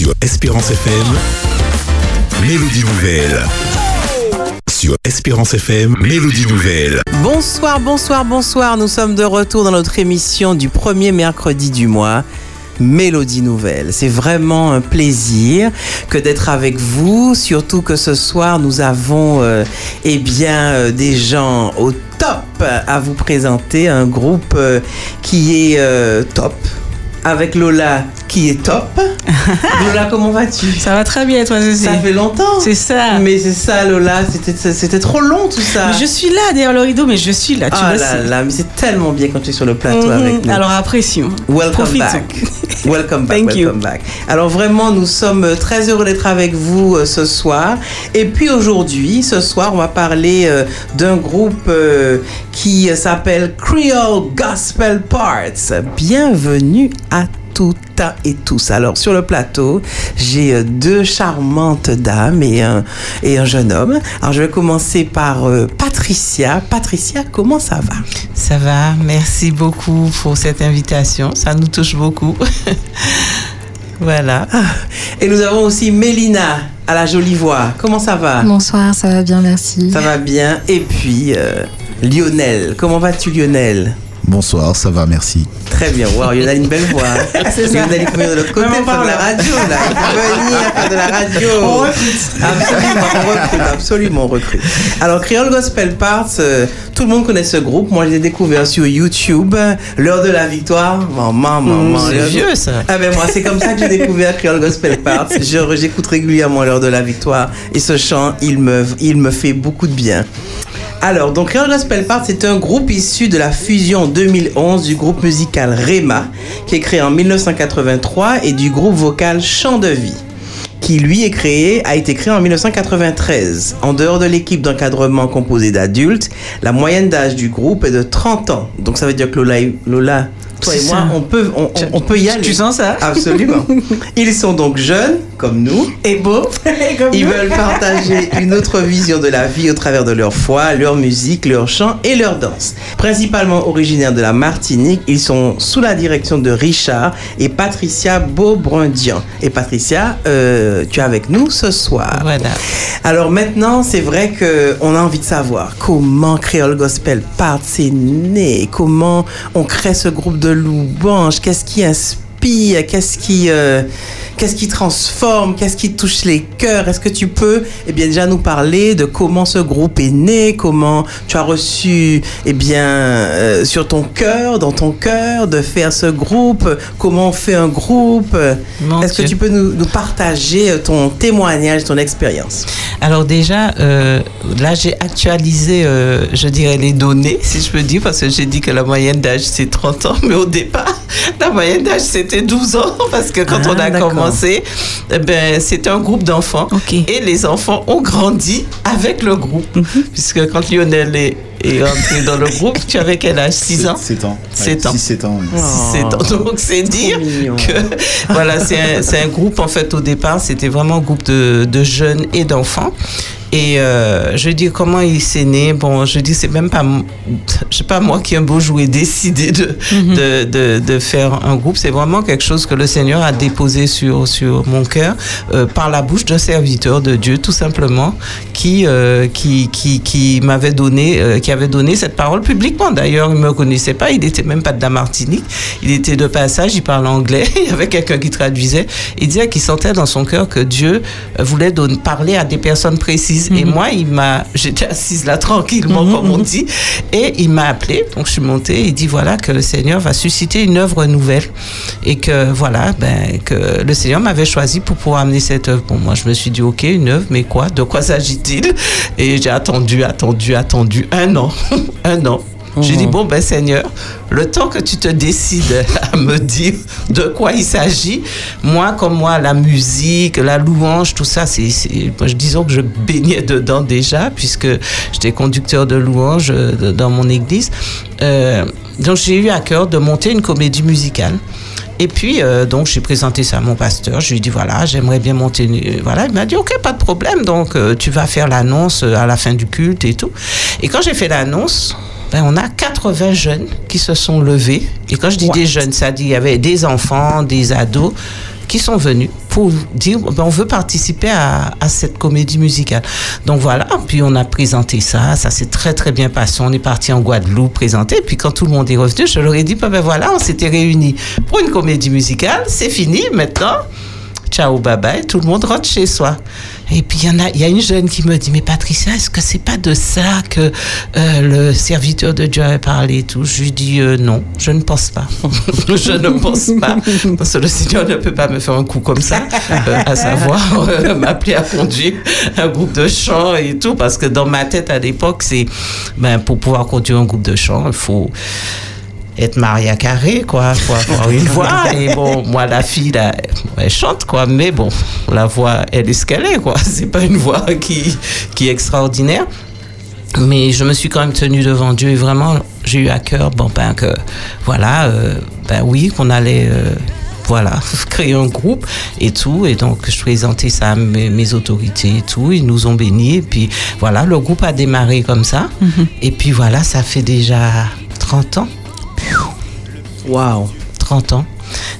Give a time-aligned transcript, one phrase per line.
[0.00, 1.06] sur Espérance FM.
[2.40, 3.44] Mélodie Nouvelle.
[4.66, 7.02] Sur Espérance FM, Mélodie Nouvelle.
[7.22, 8.78] Bonsoir, bonsoir, bonsoir.
[8.78, 12.24] Nous sommes de retour dans notre émission du premier mercredi du mois.
[12.78, 13.92] Mélodie Nouvelle.
[13.92, 15.70] C'est vraiment un plaisir
[16.08, 19.64] que d'être avec vous, surtout que ce soir nous avons euh,
[20.04, 24.80] eh bien euh, des gens au top à vous présenter, un groupe euh,
[25.20, 25.78] qui est
[26.32, 26.54] top
[27.22, 28.88] avec Lola qui est top.
[29.86, 30.70] Lola, comment vas-tu?
[30.78, 31.76] Ça va très bien, toi aussi.
[31.84, 32.60] Ça fait longtemps.
[32.60, 33.18] C'est ça.
[33.20, 34.20] Mais c'est ça, Lola,
[34.72, 35.88] c'était trop long tout ça.
[35.88, 38.22] Mais je suis là derrière le rideau, mais je suis là, tu Ah le là
[38.22, 40.12] là, mais c'est tellement bien quand tu es sur le plateau Mhm.
[40.12, 40.52] avec nous.
[40.52, 41.28] Alors apprécions.
[41.48, 42.04] Welcome Profitons.
[42.04, 42.34] back.
[42.86, 43.38] Welcome back.
[43.38, 43.64] Thank you.
[43.66, 44.00] welcome back.
[44.28, 47.76] Alors vraiment, nous sommes euh, très heureux d'être avec vous euh, ce soir.
[48.14, 50.64] Et puis aujourd'hui, ce soir, on va parler euh,
[50.96, 52.18] d'un groupe euh,
[52.52, 55.82] qui s'appelle Creole Gospel Parts.
[55.96, 57.24] Bienvenue à
[57.60, 57.76] toutes
[58.24, 58.70] et tous.
[58.70, 59.82] Alors sur le plateau,
[60.16, 62.84] j'ai euh, deux charmantes dames et un,
[63.22, 64.00] et un jeune homme.
[64.22, 66.62] Alors je vais commencer par euh, Patricia.
[66.70, 67.96] Patricia, comment ça va?
[68.32, 72.34] Ça va, merci beaucoup pour cette invitation, ça nous touche beaucoup.
[74.00, 74.46] voilà.
[75.20, 77.74] Et nous avons aussi Mélina à la jolie voix.
[77.76, 78.42] Comment ça va?
[78.42, 79.90] Bonsoir, ça va bien, merci.
[79.90, 80.60] Ça va bien.
[80.66, 81.66] Et puis euh,
[82.02, 82.74] Lionel.
[82.78, 83.94] Comment vas-tu Lionel?
[84.34, 85.44] Bonsoir, ça va, merci.
[85.70, 86.06] Très bien.
[86.16, 87.02] Wow, Lionel a une belle voix.
[87.34, 89.54] Lionel, il faut venir de l'autre côté faire de la radio.
[89.68, 89.76] Là.
[89.90, 91.48] Il faut venir faire de la radio.
[91.62, 92.30] On recrute.
[92.40, 93.60] Absolument, on recrute.
[93.72, 94.60] Absolument, on recrute.
[95.00, 97.90] Alors, Creole Gospel Parts, euh, tout le monde connaît ce groupe.
[97.90, 99.56] Moi, je l'ai découvert sur YouTube.
[99.96, 100.98] L'heure de la victoire.
[101.10, 101.98] Maman, maman.
[101.98, 102.84] c'est l'heure de- vieux, ça.
[102.86, 105.26] Ah ben moi, c'est comme ça que j'ai découvert Creole Gospel Parts.
[105.40, 109.88] J'écoute régulièrement l'heure de la victoire et ce chant, il me, il me fait beaucoup
[109.88, 110.24] de bien.
[111.02, 114.96] Alors, donc Creole Gospel Parts, c'est un groupe issu de la fusion en 2011 du
[114.96, 116.26] groupe musical Rema,
[116.66, 120.14] qui est créé en 1983, et du groupe vocal Chant de Vie
[120.80, 123.76] qui lui est créé, a été créé en 1993.
[123.82, 126.30] En dehors de l'équipe d'encadrement composée d'adultes,
[126.62, 128.70] la moyenne d'âge du groupe est de 30 ans.
[128.78, 130.28] Donc ça veut dire que Lola, et- Lola
[130.60, 132.40] toi et moi, on peut, on, on- on peut y aller.
[132.40, 132.96] Tu sens ça?
[133.02, 133.64] Absolument.
[134.16, 136.42] Ils sont donc jeunes, comme nous, Et beau.
[136.98, 137.30] Comme ils nous.
[137.30, 141.46] veulent partager une autre vision de la vie au travers de leur foi, leur musique,
[141.46, 142.74] leur chant et leur danse.
[142.98, 149.22] Principalement originaires de la Martinique, ils sont sous la direction de Richard et Patricia Beaubrundian.
[149.40, 152.18] Et Patricia, euh, tu es avec nous ce soir.
[152.20, 152.50] Voilà.
[153.02, 157.90] Alors maintenant, c'est vrai que on a envie de savoir comment Créole Gospel part, c'est
[157.90, 159.24] né, comment
[159.54, 163.82] on crée ce groupe de louanges, qu'est-ce qui inspire, qu'est-ce qui, euh,
[164.36, 166.88] qu'est-ce qui transforme, qu'est-ce qui touche les cœurs?
[166.88, 170.56] Est-ce que tu peux, eh bien, déjà nous parler de comment ce groupe est né,
[170.56, 175.92] comment tu as reçu, eh bien, euh, sur ton cœur, dans ton cœur, de faire
[175.92, 176.68] ce groupe,
[176.98, 178.36] comment on fait un groupe?
[179.02, 182.66] Est-ce que tu peux nous, nous partager ton témoignage, ton expérience?
[183.02, 184.20] Alors déjà, euh,
[184.58, 188.44] là j'ai actualisé, euh, je dirais, les données, si je peux dire, parce que j'ai
[188.44, 191.00] dit que la moyenne d'âge c'est 30 ans, mais au départ,
[191.40, 194.62] la moyenne d'âge c'était 12 ans, parce que quand Ah, on a commencé,
[195.12, 196.68] eh ben, c'était un groupe d'enfants.
[196.92, 199.74] Et les enfants ont grandi avec le groupe.
[199.76, 199.84] Mhm.
[200.12, 203.52] Puisque quand Lionel est, est entré dans le groupe, tu avais quel âge?
[203.54, 203.96] 6 ans?
[203.96, 204.38] 7 ans.
[204.54, 204.92] Sept ans.
[204.94, 205.46] 6-7 ans, oui.
[205.56, 205.60] Oh.
[205.92, 207.56] c'est donc c'est dire mignon.
[207.56, 211.22] que voilà c'est un, c'est un groupe en fait au départ c'était vraiment un groupe
[211.24, 212.92] de, de jeunes et d'enfants
[213.52, 215.72] et euh, je dis comment il s'est né?
[215.72, 216.84] Bon je dis c'est même pas
[217.70, 221.56] sais pas moi qui un beau jour ai décidé de, de, de, de faire un
[221.56, 221.76] groupe.
[221.76, 225.16] C'est vraiment quelque chose que le Seigneur a déposé sur sur mon cœur
[225.52, 228.14] euh, par la bouche d'un serviteur de Dieu tout simplement
[228.52, 232.90] qui euh, qui qui, qui m'avait donné euh, qui avait donné cette parole publiquement.
[232.90, 234.10] D'ailleurs il me connaissait pas.
[234.10, 235.44] Il était même pas de la Martinique.
[235.82, 237.44] Il était de passage il parlait anglais.
[237.56, 238.86] Il y avait quelqu'un qui traduisait.
[239.18, 241.02] Il disait qu'il sentait dans son cœur que Dieu
[241.38, 246.04] voulait donner, parler à des personnes précises et moi il m'a j'étais assise là tranquillement
[246.04, 246.66] comme on dit.
[247.12, 248.04] Et il m'a appelé.
[248.16, 251.44] Donc je suis montée il dit voilà que le Seigneur va susciter une œuvre nouvelle.
[252.04, 255.82] Et que voilà ben que le Seigneur m'avait choisi pour pouvoir amener cette œuvre.
[255.88, 257.70] Bon moi je me suis dit ok une œuvre mais quoi?
[257.70, 258.74] De quoi s'agit-il?
[259.18, 261.52] Et j'ai attendu attendu attendu un an.
[262.04, 262.40] Un an
[262.80, 263.90] j'ai dit, bon, ben Seigneur,
[264.30, 266.74] le temps que tu te décides à me dire
[267.10, 268.22] de quoi il s'agit,
[268.62, 271.68] moi, comme moi, la musique, la louange, tout ça, c'est,
[272.36, 274.68] disons que je baignais dedans déjà, puisque
[275.12, 277.70] j'étais conducteur de louange euh, dans mon église.
[278.22, 278.64] Euh,
[278.98, 281.34] donc, j'ai eu à cœur de monter une comédie musicale.
[281.98, 284.20] Et puis, euh, donc, j'ai présenté ça à mon pasteur.
[284.20, 285.64] Je lui ai dit, voilà, j'aimerais bien monter.
[285.64, 287.44] une- Voilà, il m'a dit, OK, pas de problème.
[287.44, 290.30] Donc, euh, tu vas faire l'annonce à la fin du culte et tout.
[290.82, 291.94] Et quand j'ai fait l'annonce,
[292.30, 294.88] ben, on a 80 jeunes qui se sont levés.
[295.10, 298.12] Et quand je dis des jeunes, ça dit, il y avait des enfants, des ados.
[298.68, 303.02] qui sont venus pour dire ben, on veut participer à, à cette comédie musicale.
[303.44, 306.60] Donc voilà, puis on a présenté ça, ça s'est très très bien passé.
[306.60, 309.54] On est parti en Guadeloupe présenter, puis quand tout le monde est revenu, je leur
[309.56, 311.16] ai dit ben, ben voilà, on s'était réunis
[311.48, 313.78] pour une comédie musicale, c'est fini maintenant.
[314.50, 316.36] Ciao, bye bye, tout le monde rentre chez soi.
[316.92, 319.40] Et puis il y a, il une jeune qui me dit, mais Patricia, est-ce que
[319.40, 320.72] c'est pas de ça que
[321.16, 323.44] euh, le serviteur de Dieu a parlé et tout?
[323.44, 325.28] Je lui dis euh, non, je ne pense pas.
[325.88, 326.96] je ne pense pas
[327.38, 330.16] parce que le Seigneur ne peut pas me faire un coup comme ça, euh, à
[330.16, 330.58] savoir
[331.16, 332.14] m'appeler à conduire
[332.56, 335.66] un groupe de chant et tout, parce que dans ma tête à l'époque, c'est,
[336.16, 338.30] ben pour pouvoir conduire un groupe de chant, il faut
[339.40, 340.74] être Maria Carré, quoi.
[340.74, 341.92] Faut avoir une voix.
[341.94, 343.32] Et bon, moi, la fille, là,
[343.76, 344.46] elle chante, quoi.
[344.46, 344.88] Mais bon,
[345.32, 346.74] la voix, elle est ce qu'elle est, quoi.
[346.82, 348.16] C'est pas une voix qui,
[348.54, 349.46] qui est extraordinaire.
[350.38, 352.54] Mais je me suis quand même tenue devant Dieu et vraiment,
[352.84, 354.14] j'ai eu à cœur, bon, ben, que,
[354.64, 355.34] voilà, euh,
[355.68, 356.94] ben oui, qu'on allait, euh,
[357.46, 358.86] voilà, créer un groupe
[359.18, 359.66] et tout.
[359.66, 362.52] Et donc, je présentais ça à mes, mes autorités et tout.
[362.52, 363.36] Ils nous ont bénis.
[363.36, 365.68] Et puis, voilà, le groupe a démarré comme ça.
[366.22, 367.86] Et puis, voilà, ça fait déjà
[368.20, 368.68] 30 ans.
[370.30, 370.68] Waouh.
[370.98, 371.44] 30 ans.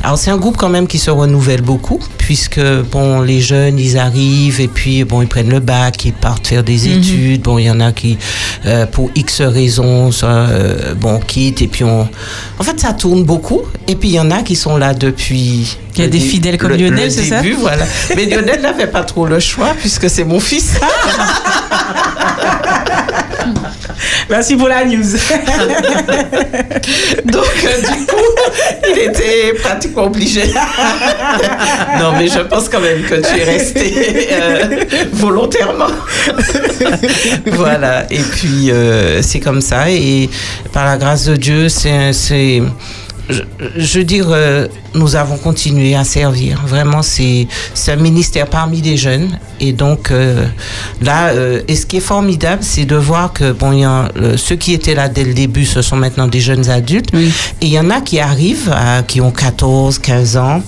[0.02, 2.60] Alors c'est un groupe quand même qui se renouvelle beaucoup puisque
[2.90, 6.64] bon les jeunes ils arrivent et puis bon ils prennent le bac ils partent faire
[6.64, 7.42] des études.
[7.42, 8.18] Bon il y en a qui
[8.66, 12.08] euh, pour X raisons ça, euh, bon quittent et puis on
[12.58, 13.62] en fait ça tourne beaucoup.
[13.88, 16.58] Et puis il y en a qui sont là depuis Il y a des fidèles
[16.58, 17.84] comme le- Lionel, c'est ça voilà.
[18.16, 20.72] Mais Lionel n'avait pas trop le choix puisque c'est mon fils
[24.28, 25.02] Merci pour la news.
[27.24, 28.30] Donc, euh, du coup,
[28.90, 30.44] il était pratiquement obligé.
[31.98, 35.90] non, mais je pense quand même que tu es resté euh, volontairement.
[37.46, 38.04] voilà.
[38.10, 39.90] Et puis, euh, c'est comme ça.
[39.90, 40.30] Et
[40.72, 42.62] par la grâce de Dieu, c'est.
[43.30, 43.42] Je,
[43.76, 46.60] je veux dire, euh, nous avons continué à servir.
[46.66, 49.38] Vraiment, c'est c'est un ministère parmi les jeunes.
[49.60, 50.46] Et donc, euh,
[51.02, 54.08] là, euh, et ce qui est formidable, c'est de voir que, bon, il y a,
[54.16, 57.10] euh, ceux qui étaient là dès le début, ce sont maintenant des jeunes adultes.
[57.12, 57.32] Oui.
[57.60, 60.62] Et il y en a qui arrivent, à- qui ont 14, 15 ans.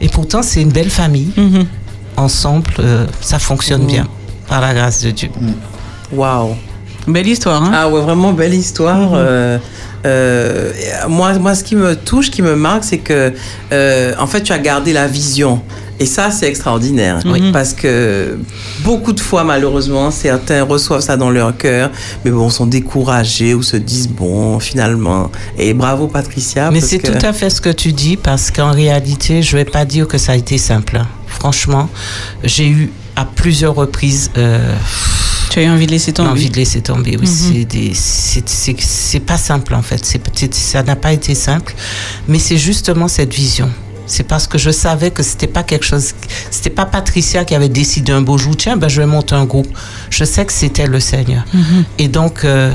[0.00, 1.30] Et pourtant, c'est une belle famille.
[1.36, 1.66] Mhm.
[2.18, 4.06] Ensemble, euh, ça fonctionne bien,
[4.48, 5.28] par la grâce de Dieu.
[6.12, 6.54] Waouh.
[7.06, 7.70] Belle histoire, hein?
[7.74, 9.10] Ah ouais, vraiment belle histoire.
[9.14, 9.58] Euh,
[10.04, 10.72] euh,
[11.08, 13.32] moi, moi, ce qui me touche, qui me marque, c'est que,
[13.72, 15.62] euh, en fait, tu as gardé la vision.
[15.98, 17.20] Et ça, c'est extraordinaire.
[17.24, 17.50] Oui.
[17.52, 18.36] Parce que
[18.80, 21.90] beaucoup de fois, malheureusement, certains reçoivent ça dans leur cœur,
[22.22, 25.30] mais bon, sont découragés ou se disent, bon, finalement.
[25.56, 26.70] Et bravo, Patricia.
[26.70, 29.64] Mais c'est que- tout à fait ce que tu dis parce qu'en réalité, je vais
[29.64, 31.00] pas dire que ça a été simple.
[31.26, 31.88] Franchement,
[32.44, 34.58] j'ai eu à plusieurs reprises euh,
[35.56, 36.28] Tu as eu envie de laisser tomber?
[36.28, 37.16] envie de laisser tomber.
[37.18, 40.04] Oui, c'est des- c'est- pas simple en fait.
[40.04, 41.74] C'est peut-être ça n'a pas été simple,
[42.28, 43.70] mais c'est justement cette vision.
[44.06, 46.12] C'est parce que je savais que c'était pas quelque chose,
[46.50, 49.46] c'était pas Patricia qui avait décidé un beau jour, tiens, ben je vais monter un
[49.46, 49.68] groupe.
[50.10, 51.42] Je sais que c'était le Seigneur.
[51.96, 52.70] Et donc, euh,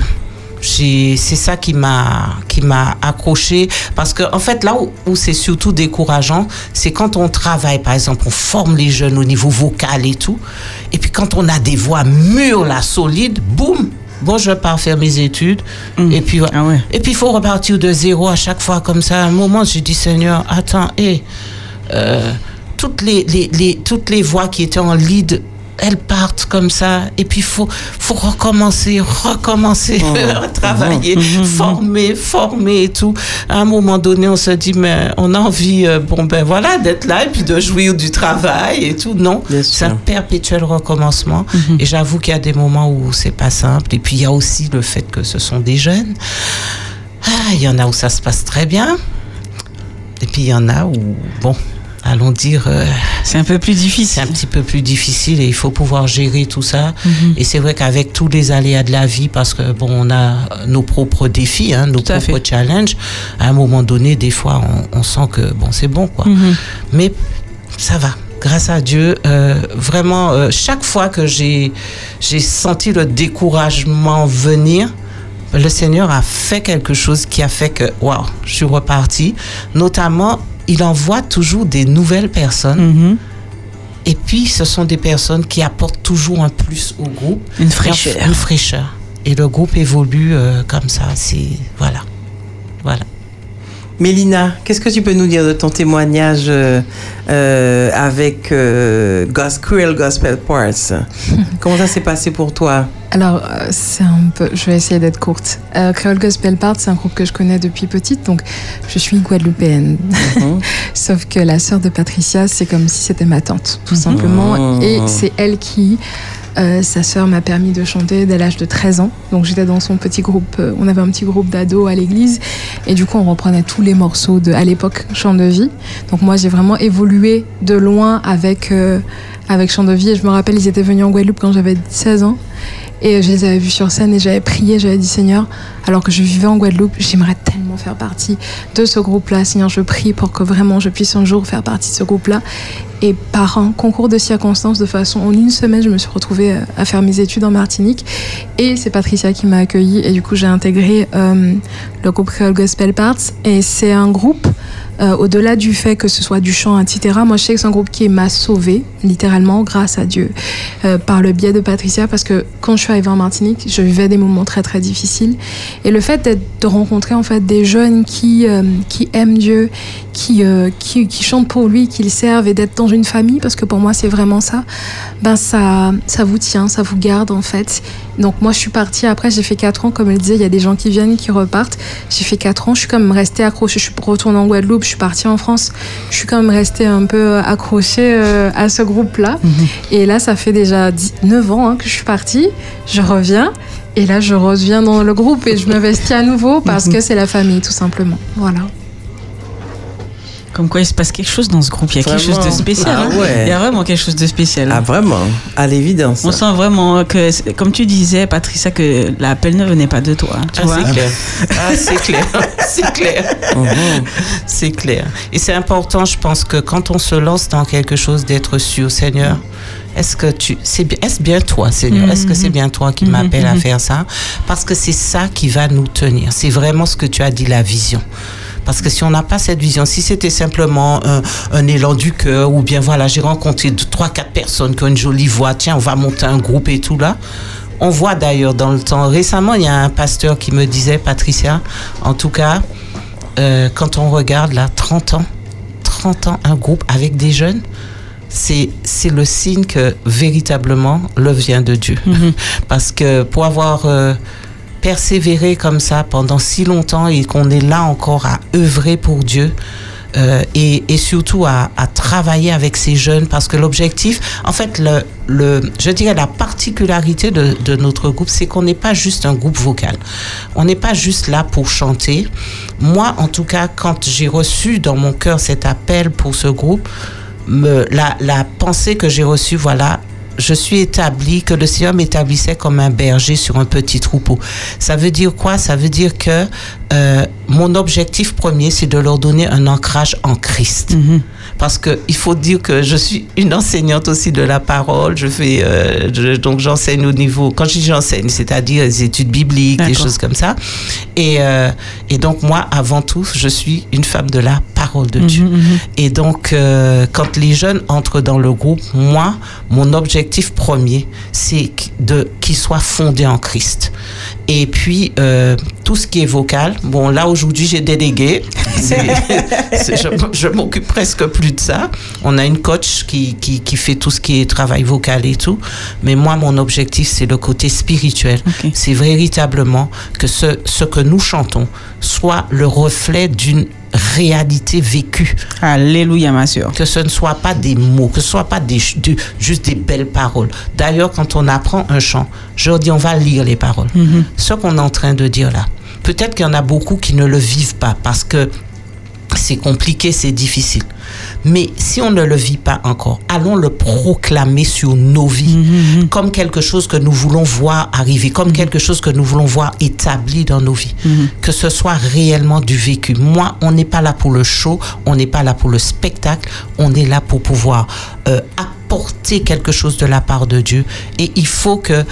[0.61, 3.67] c'est ça qui m'a qui m'a accroché.
[3.95, 7.93] Parce que en fait là où, où c'est surtout décourageant c'est quand on travaille par
[7.93, 10.39] exemple on forme les jeunes au niveau vocal et tout.
[10.91, 13.89] Et puis quand on a des voix mûres là solides boum
[14.21, 15.61] bon je pars faire mes études.
[16.11, 16.79] Et puis Ah ouais.
[16.91, 19.23] et puis il faut repartir de zéro à chaque fois comme ça.
[19.23, 21.23] À un moment j'ai dit Seigneur attends et
[22.77, 25.41] toutes les, les, les- toutes les voix qui étaient en lead,
[25.81, 27.01] elles partent comme ça.
[27.17, 30.01] Et puis, il faut, faut recommencer, recommencer,
[30.53, 33.13] travailler, former, former et tout.
[33.49, 36.77] À un moment donné, on se dit, mais on a envie, euh, bon, ben voilà,
[36.77, 39.15] d'être là et puis de jouir du travail et tout.
[39.15, 41.45] Non, c'est un perpétuel recommencement.
[41.79, 43.95] Et j'avoue qu'il y a des moments où c'est pas simple.
[43.95, 46.13] Et puis, il y a aussi le fait que ce sont des jeunes.
[47.25, 48.97] Ah, il y en a où ça se passe très bien.
[50.21, 51.55] Et puis, il y en a où, bon,
[52.03, 52.85] allons dire, euh,
[53.23, 54.23] C'est un peu plus c'est difficile.
[54.23, 56.93] un petit peu plus difficile et il faut pouvoir gérer tout ça.
[57.37, 60.65] Et c'est vrai qu'avec tous les aléas de la vie, parce que bon, on a
[60.67, 62.47] nos propres défis, hein, nos propres fait.
[62.47, 62.97] challenges,
[63.39, 64.61] à un moment donné, des fois,
[64.93, 66.25] on, on sent que bon, c'est bon, quoi.
[66.93, 67.13] Mais
[67.77, 68.15] ça va.
[68.39, 71.71] Grâce à Dieu, euh, vraiment, euh, chaque fois que j'ai
[72.19, 74.89] j'ai senti le découragement venir,
[75.53, 79.35] le Seigneur a fait quelque chose qui a fait que, waouh, je suis reparti.
[79.75, 82.93] Notamment, il envoie toujours des nouvelles personnes.
[82.93, 83.17] Mhm.
[84.05, 87.41] Et puis, ce sont des personnes qui apportent toujours un plus au groupe.
[87.59, 88.15] Une fraîcheur.
[88.25, 88.95] Une fraîcheur.
[89.25, 91.03] Et le groupe évolue euh, comme ça.
[91.13, 92.01] C'est voilà,
[92.83, 93.05] voilà.
[94.01, 96.81] Mélina, qu'est-ce que tu peux nous dire de ton témoignage euh,
[97.29, 99.27] euh, avec euh,
[99.61, 101.05] Cruel Gospel Parts?
[101.59, 102.87] Comment ça s'est passé pour toi?
[103.11, 104.49] Alors, euh, c'est un peu.
[104.53, 105.59] Je vais essayer d'être courte.
[105.93, 108.41] Creole Gospel Parts, c'est un groupe que je connais depuis petite, donc
[108.89, 109.97] je suis guadeloupéenne.
[110.35, 110.59] Mhm.
[110.95, 114.77] Sauf que la sœur de Patricia, c'est comme si c'était ma tante, tout simplement.
[114.77, 114.81] Mhm.
[114.81, 115.99] Et c'est elle qui.
[116.57, 119.11] Euh, sa sœur m'a permis de chanter dès l'âge de 13 ans.
[119.31, 122.39] Donc j'étais dans son petit groupe, euh, on avait un petit groupe d'ados à l'église
[122.87, 125.69] et du coup on reprenait tous les morceaux de, à l'époque, Chant de vie.
[126.09, 128.99] Donc moi j'ai vraiment évolué de loin avec, euh,
[129.47, 131.77] avec Chant de vie et je me rappelle ils étaient venus en Guadeloupe quand j'avais
[131.89, 132.37] 16 ans
[133.01, 135.47] et je les avais vus sur scène et j'avais prié, j'avais dit Seigneur,
[135.87, 138.37] alors que je vivais en Guadeloupe, j'aimerais tellement faire partie
[138.75, 139.43] de ce groupe-là.
[139.43, 142.41] Seigneur, je prie pour que vraiment je puisse un jour faire partie de ce groupe-là.
[143.03, 146.51] Et par un concours de circonstances, de façon, en une semaine, je me suis retrouvée
[146.51, 148.05] euh, à faire mes études en Martinique.
[148.59, 150.01] Et c'est Patricia qui m'a accueillie.
[150.05, 151.55] Et du coup, j'ai intégré euh,
[152.03, 153.31] le groupe Creole Gospel Parts.
[153.43, 154.47] Et c'est un groupe,
[154.99, 157.65] euh, au-delà du fait que ce soit du chant, etc., moi, je sais que c'est
[157.65, 160.31] un groupe qui m'a sauvée, littéralement, grâce à Dieu,
[161.07, 162.07] par le biais de Patricia.
[162.07, 165.35] Parce que quand je suis arrivée en Martinique, je vivais des moments très, très difficiles.
[165.83, 169.69] Et le fait de rencontrer, en fait, des jeunes qui, euh, qui aiment Dieu,
[170.13, 173.39] qui, euh, qui, qui chantent pour lui, qui le servent et d'être dans une famille,
[173.39, 174.63] parce que pour moi c'est vraiment ça,
[175.21, 177.81] ben ça, ça vous tient, ça vous garde en fait.
[178.19, 180.45] Donc moi je suis partie, après j'ai fait 4 ans, comme elle disait, il y
[180.45, 181.77] a des gens qui viennent, qui repartent.
[182.09, 184.83] J'ai fait 4 ans, je suis quand même restée accrochée, je suis retournée en Guadeloupe,
[184.83, 185.71] je suis partie en France,
[186.09, 189.39] je suis quand même restée un peu accrochée euh, à ce groupe-là.
[189.91, 192.40] Et là ça fait déjà 10 9 ans hein, que je suis partie,
[192.87, 193.51] je reviens.
[193.97, 197.15] Et là, je reviens dans le groupe et je m'investis à nouveau parce que c'est
[197.15, 198.17] la famille, tout simplement.
[198.37, 198.61] Voilà.
[200.53, 201.89] Comme quoi, il se passe quelque chose dans ce groupe.
[201.93, 202.93] Il y a quelque chose de spécial.
[202.97, 203.17] Ah hein.
[203.17, 203.43] ouais.
[203.45, 204.69] Il y a vraiment quelque chose de spécial.
[204.71, 205.19] Ah, vraiment
[205.55, 206.23] À l'évidence.
[206.25, 210.13] On sent vraiment que, c'est- comme tu disais, Patricia, que l'appel ne venait pas de
[210.13, 210.37] toi.
[210.51, 211.09] Tu Ah, vois c'est clair.
[211.51, 212.25] Ah, c'est clair.
[212.67, 213.35] c'est clair.
[213.55, 214.03] Mhm.
[214.45, 215.05] C'est clair.
[215.31, 218.91] Et c'est important, je pense, que quand on se lance dans quelque chose, d'être sûr,
[218.91, 219.37] Seigneur,
[219.95, 222.09] est-ce que tu, c'est bien, est-ce bien toi, Seigneur?
[222.09, 224.05] Est-ce que c'est bien toi qui m'appelle à faire ça?
[224.47, 226.31] Parce que c'est ça qui va nous tenir.
[226.31, 228.01] C'est vraiment ce que tu as dit, la vision.
[228.63, 231.21] Parce que si on n'a pas cette vision, si c'était simplement un,
[231.51, 234.97] un élan du cœur, ou bien voilà, j'ai rencontré trois, quatre personnes qui ont une
[234.97, 237.17] jolie voix, tiens, on va monter un groupe et tout là.
[237.79, 240.99] On voit d'ailleurs dans le temps, récemment, il y a un pasteur qui me disait,
[240.99, 241.61] Patricia,
[242.03, 242.61] en tout cas,
[243.39, 245.25] euh, quand on regarde là, 30 ans,
[245.83, 247.61] 30 ans, un groupe avec des jeunes,
[248.31, 251.97] c'est, c'est le signe que véritablement l'œuvre vient de Dieu.
[252.67, 254.13] Parce que pour avoir euh,
[254.81, 259.53] persévéré comme ça pendant si longtemps et qu'on est là encore à œuvrer pour Dieu,
[260.17, 264.77] euh, et, et surtout à, à travailler avec ces jeunes parce que l'objectif, en fait,
[264.77, 269.25] le, le, je dirais la particularité de, de notre groupe, c'est qu'on n'est pas juste
[269.25, 269.95] un groupe vocal.
[270.55, 272.27] On n'est pas juste là pour chanter.
[272.81, 276.89] Moi, en tout cas, quand j'ai reçu dans mon cœur cet appel pour ce groupe,
[277.47, 279.99] la, la pensée que j'ai reçue, voilà,
[280.37, 284.39] je suis établi, que le Seigneur m'établissait comme un berger sur un petit troupeau.
[284.79, 285.57] Ça veut dire quoi?
[285.57, 286.45] Ça veut dire que
[286.93, 290.95] euh, mon objectif premier, c'est de leur donner un ancrage en Christ.
[291.61, 295.15] Parce que il faut dire que je suis une enseignante aussi de la parole.
[295.15, 299.29] Je fais euh, je- donc j'enseigne au niveau quand je dis j'enseigne, c'est-à-dire les études
[299.29, 300.55] bibliques, des choses comme ça.
[301.15, 301.69] Et euh,
[302.09, 305.45] et donc moi, avant tout, je suis une femme de la parole de Dieu.
[305.97, 309.35] Et donc euh, quand les jeunes entrent dans le groupe, moi,
[309.69, 313.91] mon objectif premier, c'est de qu'ils soient fondés en Christ.
[314.47, 318.41] Et puis euh, tout ce qui est vocal, bon là aujourd'hui j'ai délégué.
[320.33, 321.89] Je m'occupe presque plus de ça.
[322.23, 325.35] On a une coach qui, qui, qui fait tout ce qui est travail vocal et
[325.35, 325.59] tout.
[326.03, 328.39] Mais moi, mon objectif, c'est le côté spirituel.
[328.73, 331.67] C'est véritablement que ce, ce que nous chantons
[331.99, 333.65] soit le reflet d'une
[334.15, 335.35] réalité vécue.
[335.61, 336.71] Alléluia, ma soeur.
[336.71, 338.79] Que ce ne soit pas des mots, que ce soit pas des,
[339.39, 340.49] juste des belles paroles.
[340.77, 343.89] D'ailleurs, quand on apprend un chant, je leur dis, on va lire les paroles.
[344.37, 345.65] Ce qu'on est en train de dire là.
[346.03, 348.49] Peut-être qu'il y en a beaucoup qui ne le vivent pas parce que
[349.35, 350.83] c'est compliqué, c'est difficile.
[351.45, 355.57] Mais si on ne le vit pas encore, allons le proclamer sur nos vies
[356.09, 359.71] comme quelque chose que nous voulons voir arriver, comme quelque chose que nous voulons voir
[359.79, 360.95] établi dans nos vies.
[361.41, 363.15] Que ce soit réellement du vécu.
[363.15, 366.49] Moi, on n'est pas là pour le show, on n'est pas là pour le spectacle,
[366.77, 367.87] on est là pour pouvoir
[368.27, 370.85] euh, apporter quelque chose de la part de Dieu.
[371.17, 372.03] Et il faut que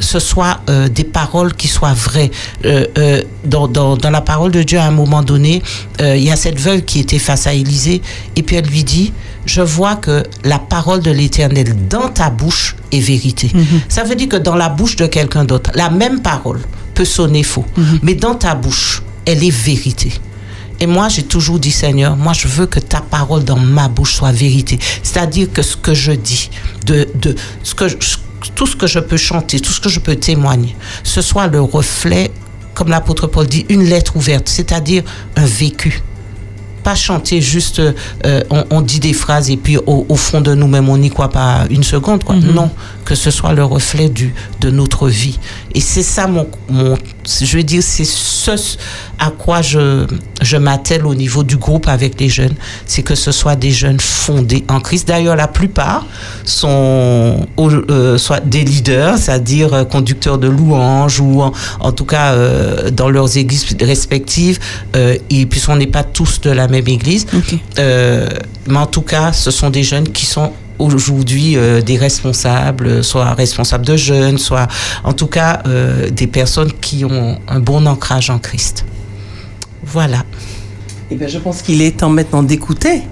[0.00, 2.30] ce soit euh, des paroles qui soient vraies.
[2.64, 5.62] Euh, euh, dans, dans, dans la parole de Dieu, à un moment donné,
[6.00, 8.02] il y a cette veuve qui était face à Élisée,
[8.36, 9.12] et puis elle lui dit,
[9.46, 13.50] je vois que la parole de l'Éternel dans ta bouche est vérité.
[13.88, 16.60] Ça veut dire que dans la bouche de quelqu'un d'autre, la même parole
[16.94, 17.64] peut sonner faux,
[18.02, 20.12] mais dans ta bouche, elle est vérité.
[20.80, 24.14] Et moi, j'ai toujours dit, Seigneur, moi, je veux que ta parole dans ma bouche
[24.14, 24.78] soit vérité.
[25.02, 26.50] C'est-à-dire que ce que je dis,
[26.86, 27.96] de, de, ce que, je-
[28.54, 31.60] tout ce que je peux chanter, tout ce que je peux témoigner, ce soit le
[31.60, 32.30] reflet,
[32.74, 35.02] comme l'apôtre Paul dit, une lettre ouverte, c'est-à-dire
[35.36, 36.02] un vécu
[36.84, 40.54] pas chanter juste, euh, on, on dit des phrases et puis au, au fond de
[40.54, 42.22] nous-mêmes, on n'y croit pas une seconde.
[42.22, 42.36] Quoi.
[42.36, 42.70] Non,
[43.04, 45.38] que ce soit le reflet du, de notre vie.
[45.74, 46.96] Et c'est ça mon, mon,
[47.26, 48.76] je veux dire, c'est ce
[49.18, 50.06] à quoi je,
[50.42, 52.54] je m'attelle au niveau du groupe avec les jeunes,
[52.86, 55.08] c'est que ce soit des jeunes fondés en Christ.
[55.08, 56.04] D'ailleurs, la plupart
[56.44, 62.32] sont euh, soit des leaders, c'est-à-dire euh, conducteurs de louanges ou en, en tout cas
[62.32, 64.58] euh, dans leurs églises respectives.
[64.96, 67.26] Euh, et puis on n'est pas tous de la même église.
[67.78, 68.28] Euh,
[68.66, 73.34] mais en tout cas, ce sont des jeunes qui sont aujourd'hui euh, des responsables, soit
[73.34, 74.68] responsables de jeunes, soit
[75.04, 78.84] en tout cas euh, des personnes qui ont un bon ancrage en Christ.
[79.84, 80.24] Voilà.
[81.10, 83.02] Eh bien, je pense qu'il est temps maintenant d'écouter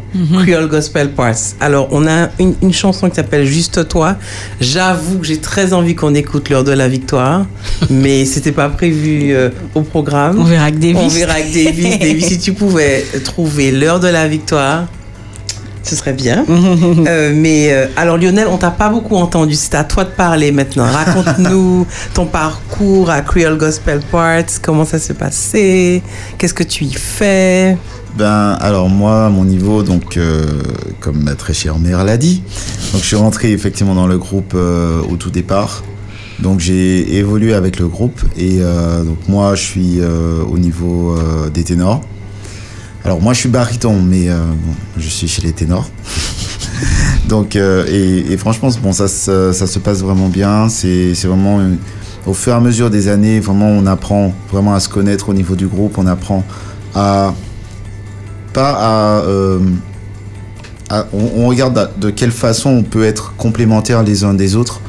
[0.43, 1.55] Creole Gospel Parts.
[1.61, 4.17] Alors, on a une, une chanson qui s'appelle Juste toi.
[4.61, 7.47] J'avoue que j'ai très envie qu'on écoute l'heure de la victoire,
[7.91, 10.39] mais c'était pas prévu euh, au programme.
[10.39, 10.97] On verra avec Davis.
[11.01, 11.99] On verra avec Davis.
[12.01, 14.87] Davis, si tu pouvais trouver l'heure de la victoire,
[15.83, 16.45] ce serait bien.
[17.09, 19.55] Euh, mais euh, alors Lionel, on t'a pas beaucoup entendu.
[19.55, 20.85] C'est à toi de parler maintenant.
[20.85, 24.61] Raconte-nous ton parcours à Creole Gospel Parts.
[24.63, 26.03] Comment ça s'est passé?
[26.39, 27.77] Qu'est-ce que tu y fais?
[28.17, 30.47] Ben, alors moi, à mon niveau, donc, euh,
[31.01, 32.43] comme ma très chère mère l'a dit,
[32.93, 35.83] donc je suis rentré effectivement dans le groupe euh, au tout départ.
[36.43, 41.17] Donc j'ai évolué avec le groupe et euh, donc moi je suis euh, au niveau
[41.17, 42.01] euh, des ténors.
[43.05, 44.39] Alors moi je suis baryton mais euh,
[44.97, 45.89] je suis chez les ténors.
[47.29, 50.69] donc euh, et, franchement ça, se- passe vraiment bien.
[50.69, 51.79] C'est vraiment une-
[52.27, 55.35] au fur et à mesure des années vraiment on apprend vraiment à se connaître au
[55.35, 55.99] niveau du groupe.
[55.99, 56.45] On apprend
[56.95, 57.35] à
[58.53, 59.59] pas à, euh,
[61.13, 64.82] on, on regarde de quelle façon on peut être complémentaires les uns des autres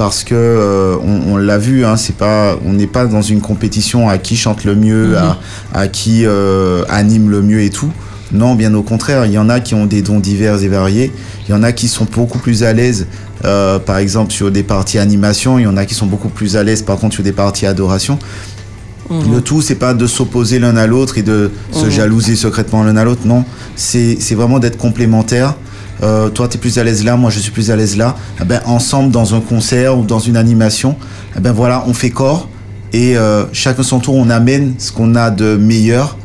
[0.00, 3.42] parce que euh, on, on l'a vu hein, c'est pas on n'est pas dans une
[3.42, 5.36] compétition à qui chante le mieux à,
[5.74, 7.90] à qui euh, anime le mieux et tout.
[8.32, 11.12] Non bien au contraire il y en a qui ont des dons divers et variés.
[11.46, 13.08] Il y en a qui sont beaucoup plus à l'aise
[13.44, 15.58] euh, par exemple sur des parties animation.
[15.58, 17.66] Il y en a qui sont beaucoup plus à l'aise par contre sur des parties
[17.66, 18.18] adoration.
[19.10, 22.96] Le tout, c'est pas de s'opposer l'un à l'autre et de se jalouser secrètement l'un
[22.96, 23.26] à l'autre.
[23.26, 23.44] Non,
[23.76, 25.56] c'est c'est vraiment d'être complémentaires.
[26.02, 28.16] Euh, toi, tu es plus à l'aise là, moi, je suis plus à l'aise là.
[28.40, 30.96] Eh ben, ensemble, dans un concert ou dans une animation,
[31.36, 32.48] eh ben, voilà, on fait corps
[32.92, 36.16] et euh, chacun son tour, on amène ce qu'on a de meilleur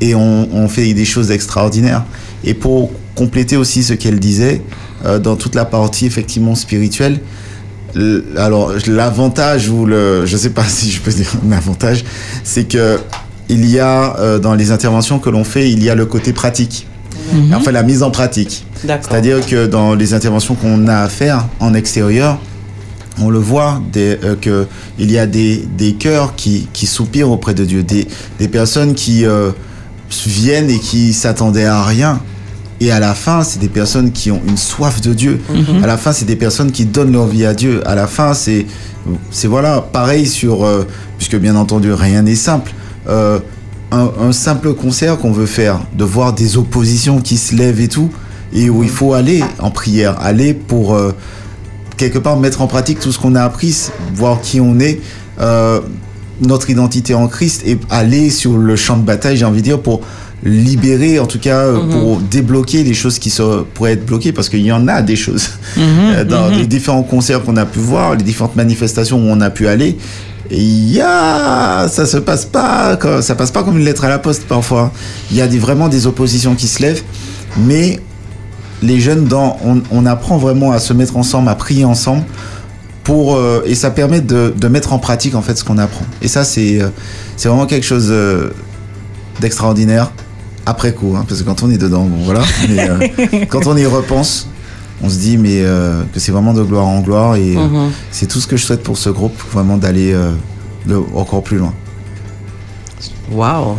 [0.00, 2.04] et on, fait des choses extraordinaires.
[2.44, 4.62] Et pour compléter aussi ce qu'elle disait,
[5.04, 7.20] euh, dans toute la partie effectivement spirituelle,
[8.36, 12.04] alors l'avantage ou le je sais pas si je peux dire un avantage
[12.44, 13.00] c'est que
[13.48, 16.86] il y a dans les interventions que l'on fait il y a le côté pratique
[17.54, 18.64] enfin la mise en pratique
[19.08, 22.38] c'est-à-dire que dans les interventions qu'on a à faire en extérieur
[23.20, 24.66] on le voit des, euh, que
[24.98, 28.06] il y a des, des cœurs qui, qui soupirent auprès de Dieu des,
[28.38, 29.50] des personnes qui euh,
[30.26, 32.20] viennent et qui s'attendaient à rien
[32.80, 35.40] et à la fin, c'est des personnes qui ont une soif de Dieu.
[35.82, 37.82] À la fin, c'est des personnes qui donnent leur vie à Dieu.
[37.86, 38.66] À la fin, c'est,
[39.30, 40.86] c'est voilà, pareil sur, euh,
[41.16, 42.72] puisque bien entendu, rien n'est simple.
[43.90, 47.88] Un, un simple concert qu'on veut faire, de voir des oppositions qui se lèvent et
[47.88, 48.10] tout,
[48.52, 51.12] et où il faut aller en prière, aller pour euh,
[51.96, 55.00] quelque part mettre en pratique tout ce qu'on a appris, voir qui on est,
[55.40, 55.80] euh,
[56.40, 59.80] notre identité en Christ, et aller sur le champ de bataille, j'ai envie de dire,
[59.80, 60.00] pour
[60.44, 63.34] libérer, en tout cas, euh, pour débloquer les choses qui
[63.74, 67.42] pourraient être bloquées, parce qu'il y en a des choses Euh, dans les différents concerts
[67.42, 69.96] qu'on a pu voir, les différentes manifestations où on a pu aller.
[70.50, 74.04] Et il y a, ça se passe pas, comme- ça passe pas comme une lettre
[74.04, 74.92] à la poste parfois.
[75.30, 77.02] Il y a des, vraiment des oppositions qui se lèvent,
[77.58, 78.00] mais
[78.82, 82.22] les jeunes, dans, on, on apprend vraiment à se mettre ensemble, à prier ensemble,
[83.04, 86.04] pour euh, et ça permet de, de mettre en pratique en fait ce qu'on apprend.
[86.22, 86.88] Et ça, c'est euh,
[87.36, 88.50] c'est vraiment quelque chose euh,
[89.40, 90.12] d'extraordinaire
[90.66, 92.42] après coup, hein, parce que quand on est dedans, bon voilà.
[92.68, 94.48] Mais quand on y repense,
[95.02, 97.90] on se dit mais euh, que c'est vraiment de gloire en gloire et euh, Mhm.
[98.10, 100.32] c'est tout ce que je souhaite pour ce groupe, vraiment d'aller euh,
[101.14, 101.72] encore plus loin.
[103.30, 103.76] Waouh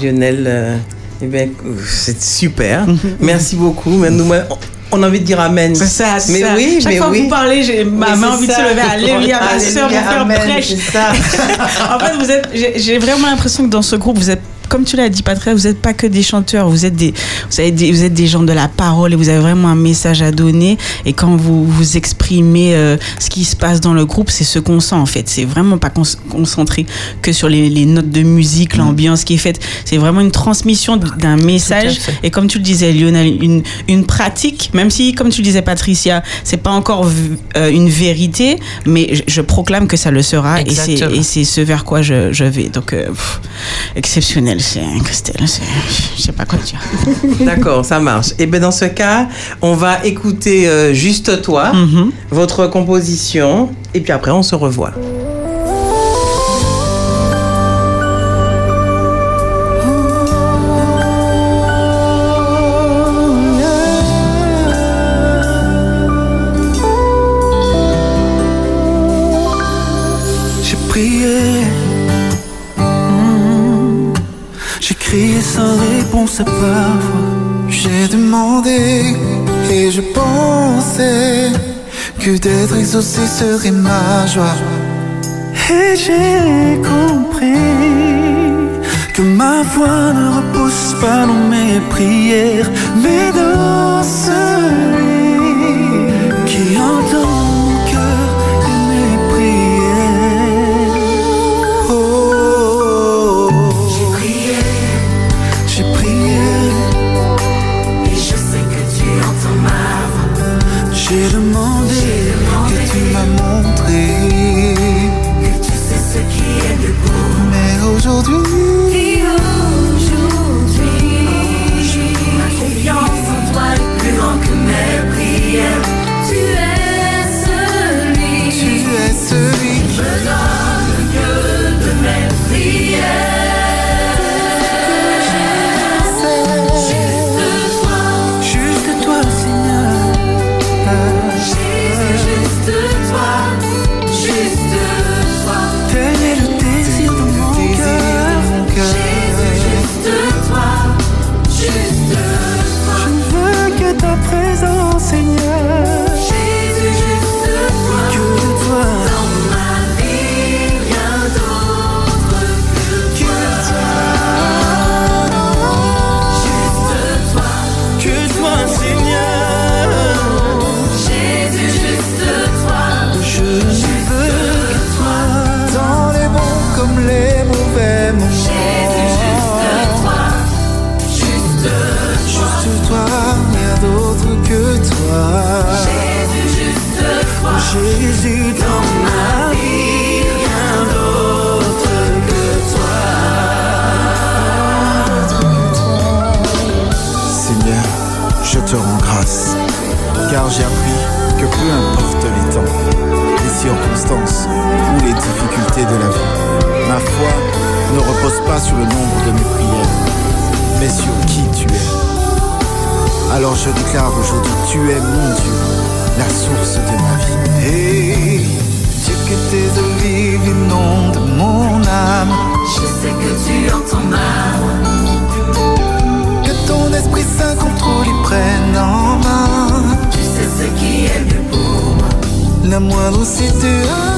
[0.00, 0.76] Lionel, euh,
[1.22, 2.86] eh bien, euh, c'est super.
[3.20, 3.90] Merci beaucoup.
[3.90, 4.24] Mais nous,
[4.92, 5.74] on- a envie de dire Amen.
[5.74, 6.54] C'est ça, c'est Mais ça.
[6.56, 7.18] oui, Chaque mais fois oui.
[7.18, 8.80] que vous parlez, j'ai ma main envie de se lever.
[8.80, 10.68] Alléluia, ma soeur, vous Alléluia, faire prêche.
[10.68, 11.12] c'est ça.
[11.96, 14.84] en fait, vous êtes, j'ai- j'ai vraiment l'impression que dans ce groupe, vous êtes comme
[14.84, 17.12] tu l'as dit, Patrick, vous n'êtes pas que des chanteurs, vous êtes des,
[17.50, 19.74] vous, avez des, vous êtes des gens de la parole et vous avez vraiment un
[19.76, 20.78] message à donner.
[21.04, 24.58] Et quand vous vous exprimez euh, ce qui se passe dans le groupe, c'est ce
[24.58, 25.28] qu'on sent en fait.
[25.28, 25.90] C'est vraiment pas
[26.30, 26.86] concentré
[27.22, 29.60] que sur les, les notes de musique, l'ambiance qui est faite.
[29.84, 31.98] C'est vraiment une transmission d'un message.
[32.22, 35.62] Et comme tu le disais, Lionel, une, une pratique, même si, comme tu le disais,
[35.62, 37.10] Patricia, c'est pas encore
[37.56, 40.60] euh, une vérité, mais je, je proclame que ça le sera.
[40.62, 41.20] Et c'est, Exactement.
[41.20, 42.68] et c'est ce vers quoi je, je vais.
[42.68, 43.40] Donc, euh, pff,
[43.96, 45.46] exceptionnel, c'est Christelle.
[45.48, 45.62] c'est-
[46.16, 46.80] Je sais pas quoi dire.
[47.44, 48.28] D'accord, ça marche.
[48.38, 49.28] Et bien dans ce cas,
[49.62, 52.10] on va écouter euh, Juste toi, Mhm.
[52.30, 54.92] votre composition, et puis après on se revoit.
[77.68, 79.16] J'ai demandé
[79.70, 81.50] et je pensais
[82.20, 84.56] que d'être exaucé serait ma joie.
[85.68, 87.54] Et j'ai compris
[89.14, 92.70] que ma voix ne repose pas dans mes prières,
[93.02, 95.08] mais dans celui
[96.46, 97.37] qui entend
[118.08, 118.57] aujourd'hui,
[216.18, 217.38] la source de ma vie.
[217.66, 218.40] Et
[219.04, 219.68] Dieu que tes
[220.00, 222.34] vives inondent mon âme.
[222.74, 224.80] Je sais que tu entends ma voix.
[226.44, 229.96] Que ton Esprit Saint contrôle et prenne en main.
[230.10, 232.08] Tu sais ce qui est mieux pour moi.
[232.64, 234.17] La moindre situation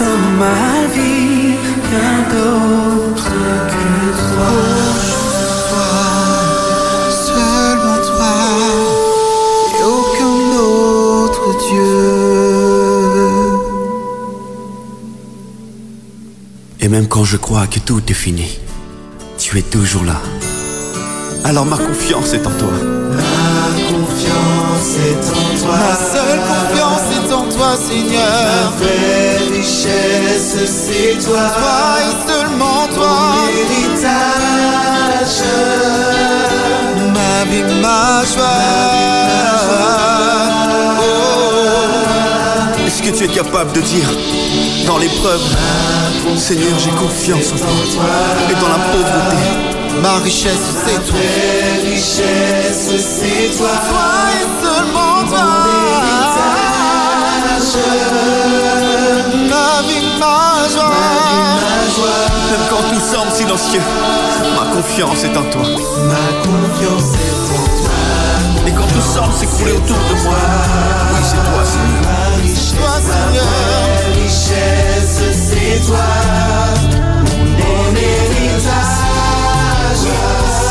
[0.00, 1.54] dans ma vie,
[1.90, 3.32] rien d'autre
[3.72, 3.86] que
[4.28, 4.52] toi.
[5.68, 5.92] Toi,
[7.26, 8.36] seulement toi,
[9.76, 11.98] et aucun autre Dieu.
[16.80, 18.58] Et même quand je crois que tout est fini,
[19.38, 20.20] tu es toujours là.
[21.44, 22.72] Alors ma confiance est en toi.
[23.18, 25.76] Ma confiance est en toi.
[25.76, 26.97] Ma seule confiance
[27.58, 28.22] toi, Seigneur.
[28.22, 31.44] Ma vraie richesse, c'est toi.
[31.56, 33.16] Toi et seulement toi.
[33.34, 35.38] Mon héritage.
[37.14, 38.58] Ma vie, ma joie.
[41.00, 41.06] Oh.
[42.86, 44.08] Est-ce que tu es capable de dire
[44.86, 45.42] dans l'épreuve,
[46.36, 48.04] Seigneur, j'ai confiance en toi.
[48.50, 49.68] Et dans la pauvreté,
[50.02, 51.18] Ma richesse, c'est toi.
[51.18, 53.70] Vraie richesse, c'est toi.
[53.88, 54.57] Toi
[62.50, 63.80] même quand tout semble silencieux,
[64.56, 65.62] ma confiance est en toi.
[65.62, 67.94] Ma confiance est en toi.
[68.66, 70.34] Et quand tout semble s'écrouler autour de moi,
[71.12, 72.02] oui, c'est toi, Seigneur.
[72.04, 73.44] Ma richesse, Toi, Seigneur.
[73.44, 76.08] ma richesse, c'est toi.
[77.58, 79.02] Mon héritage.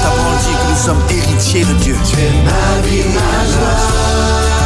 [0.02, 1.96] Ta parole dit que nous sommes héritiers de Dieu.
[2.10, 4.57] Tu es ma vie, ma joie.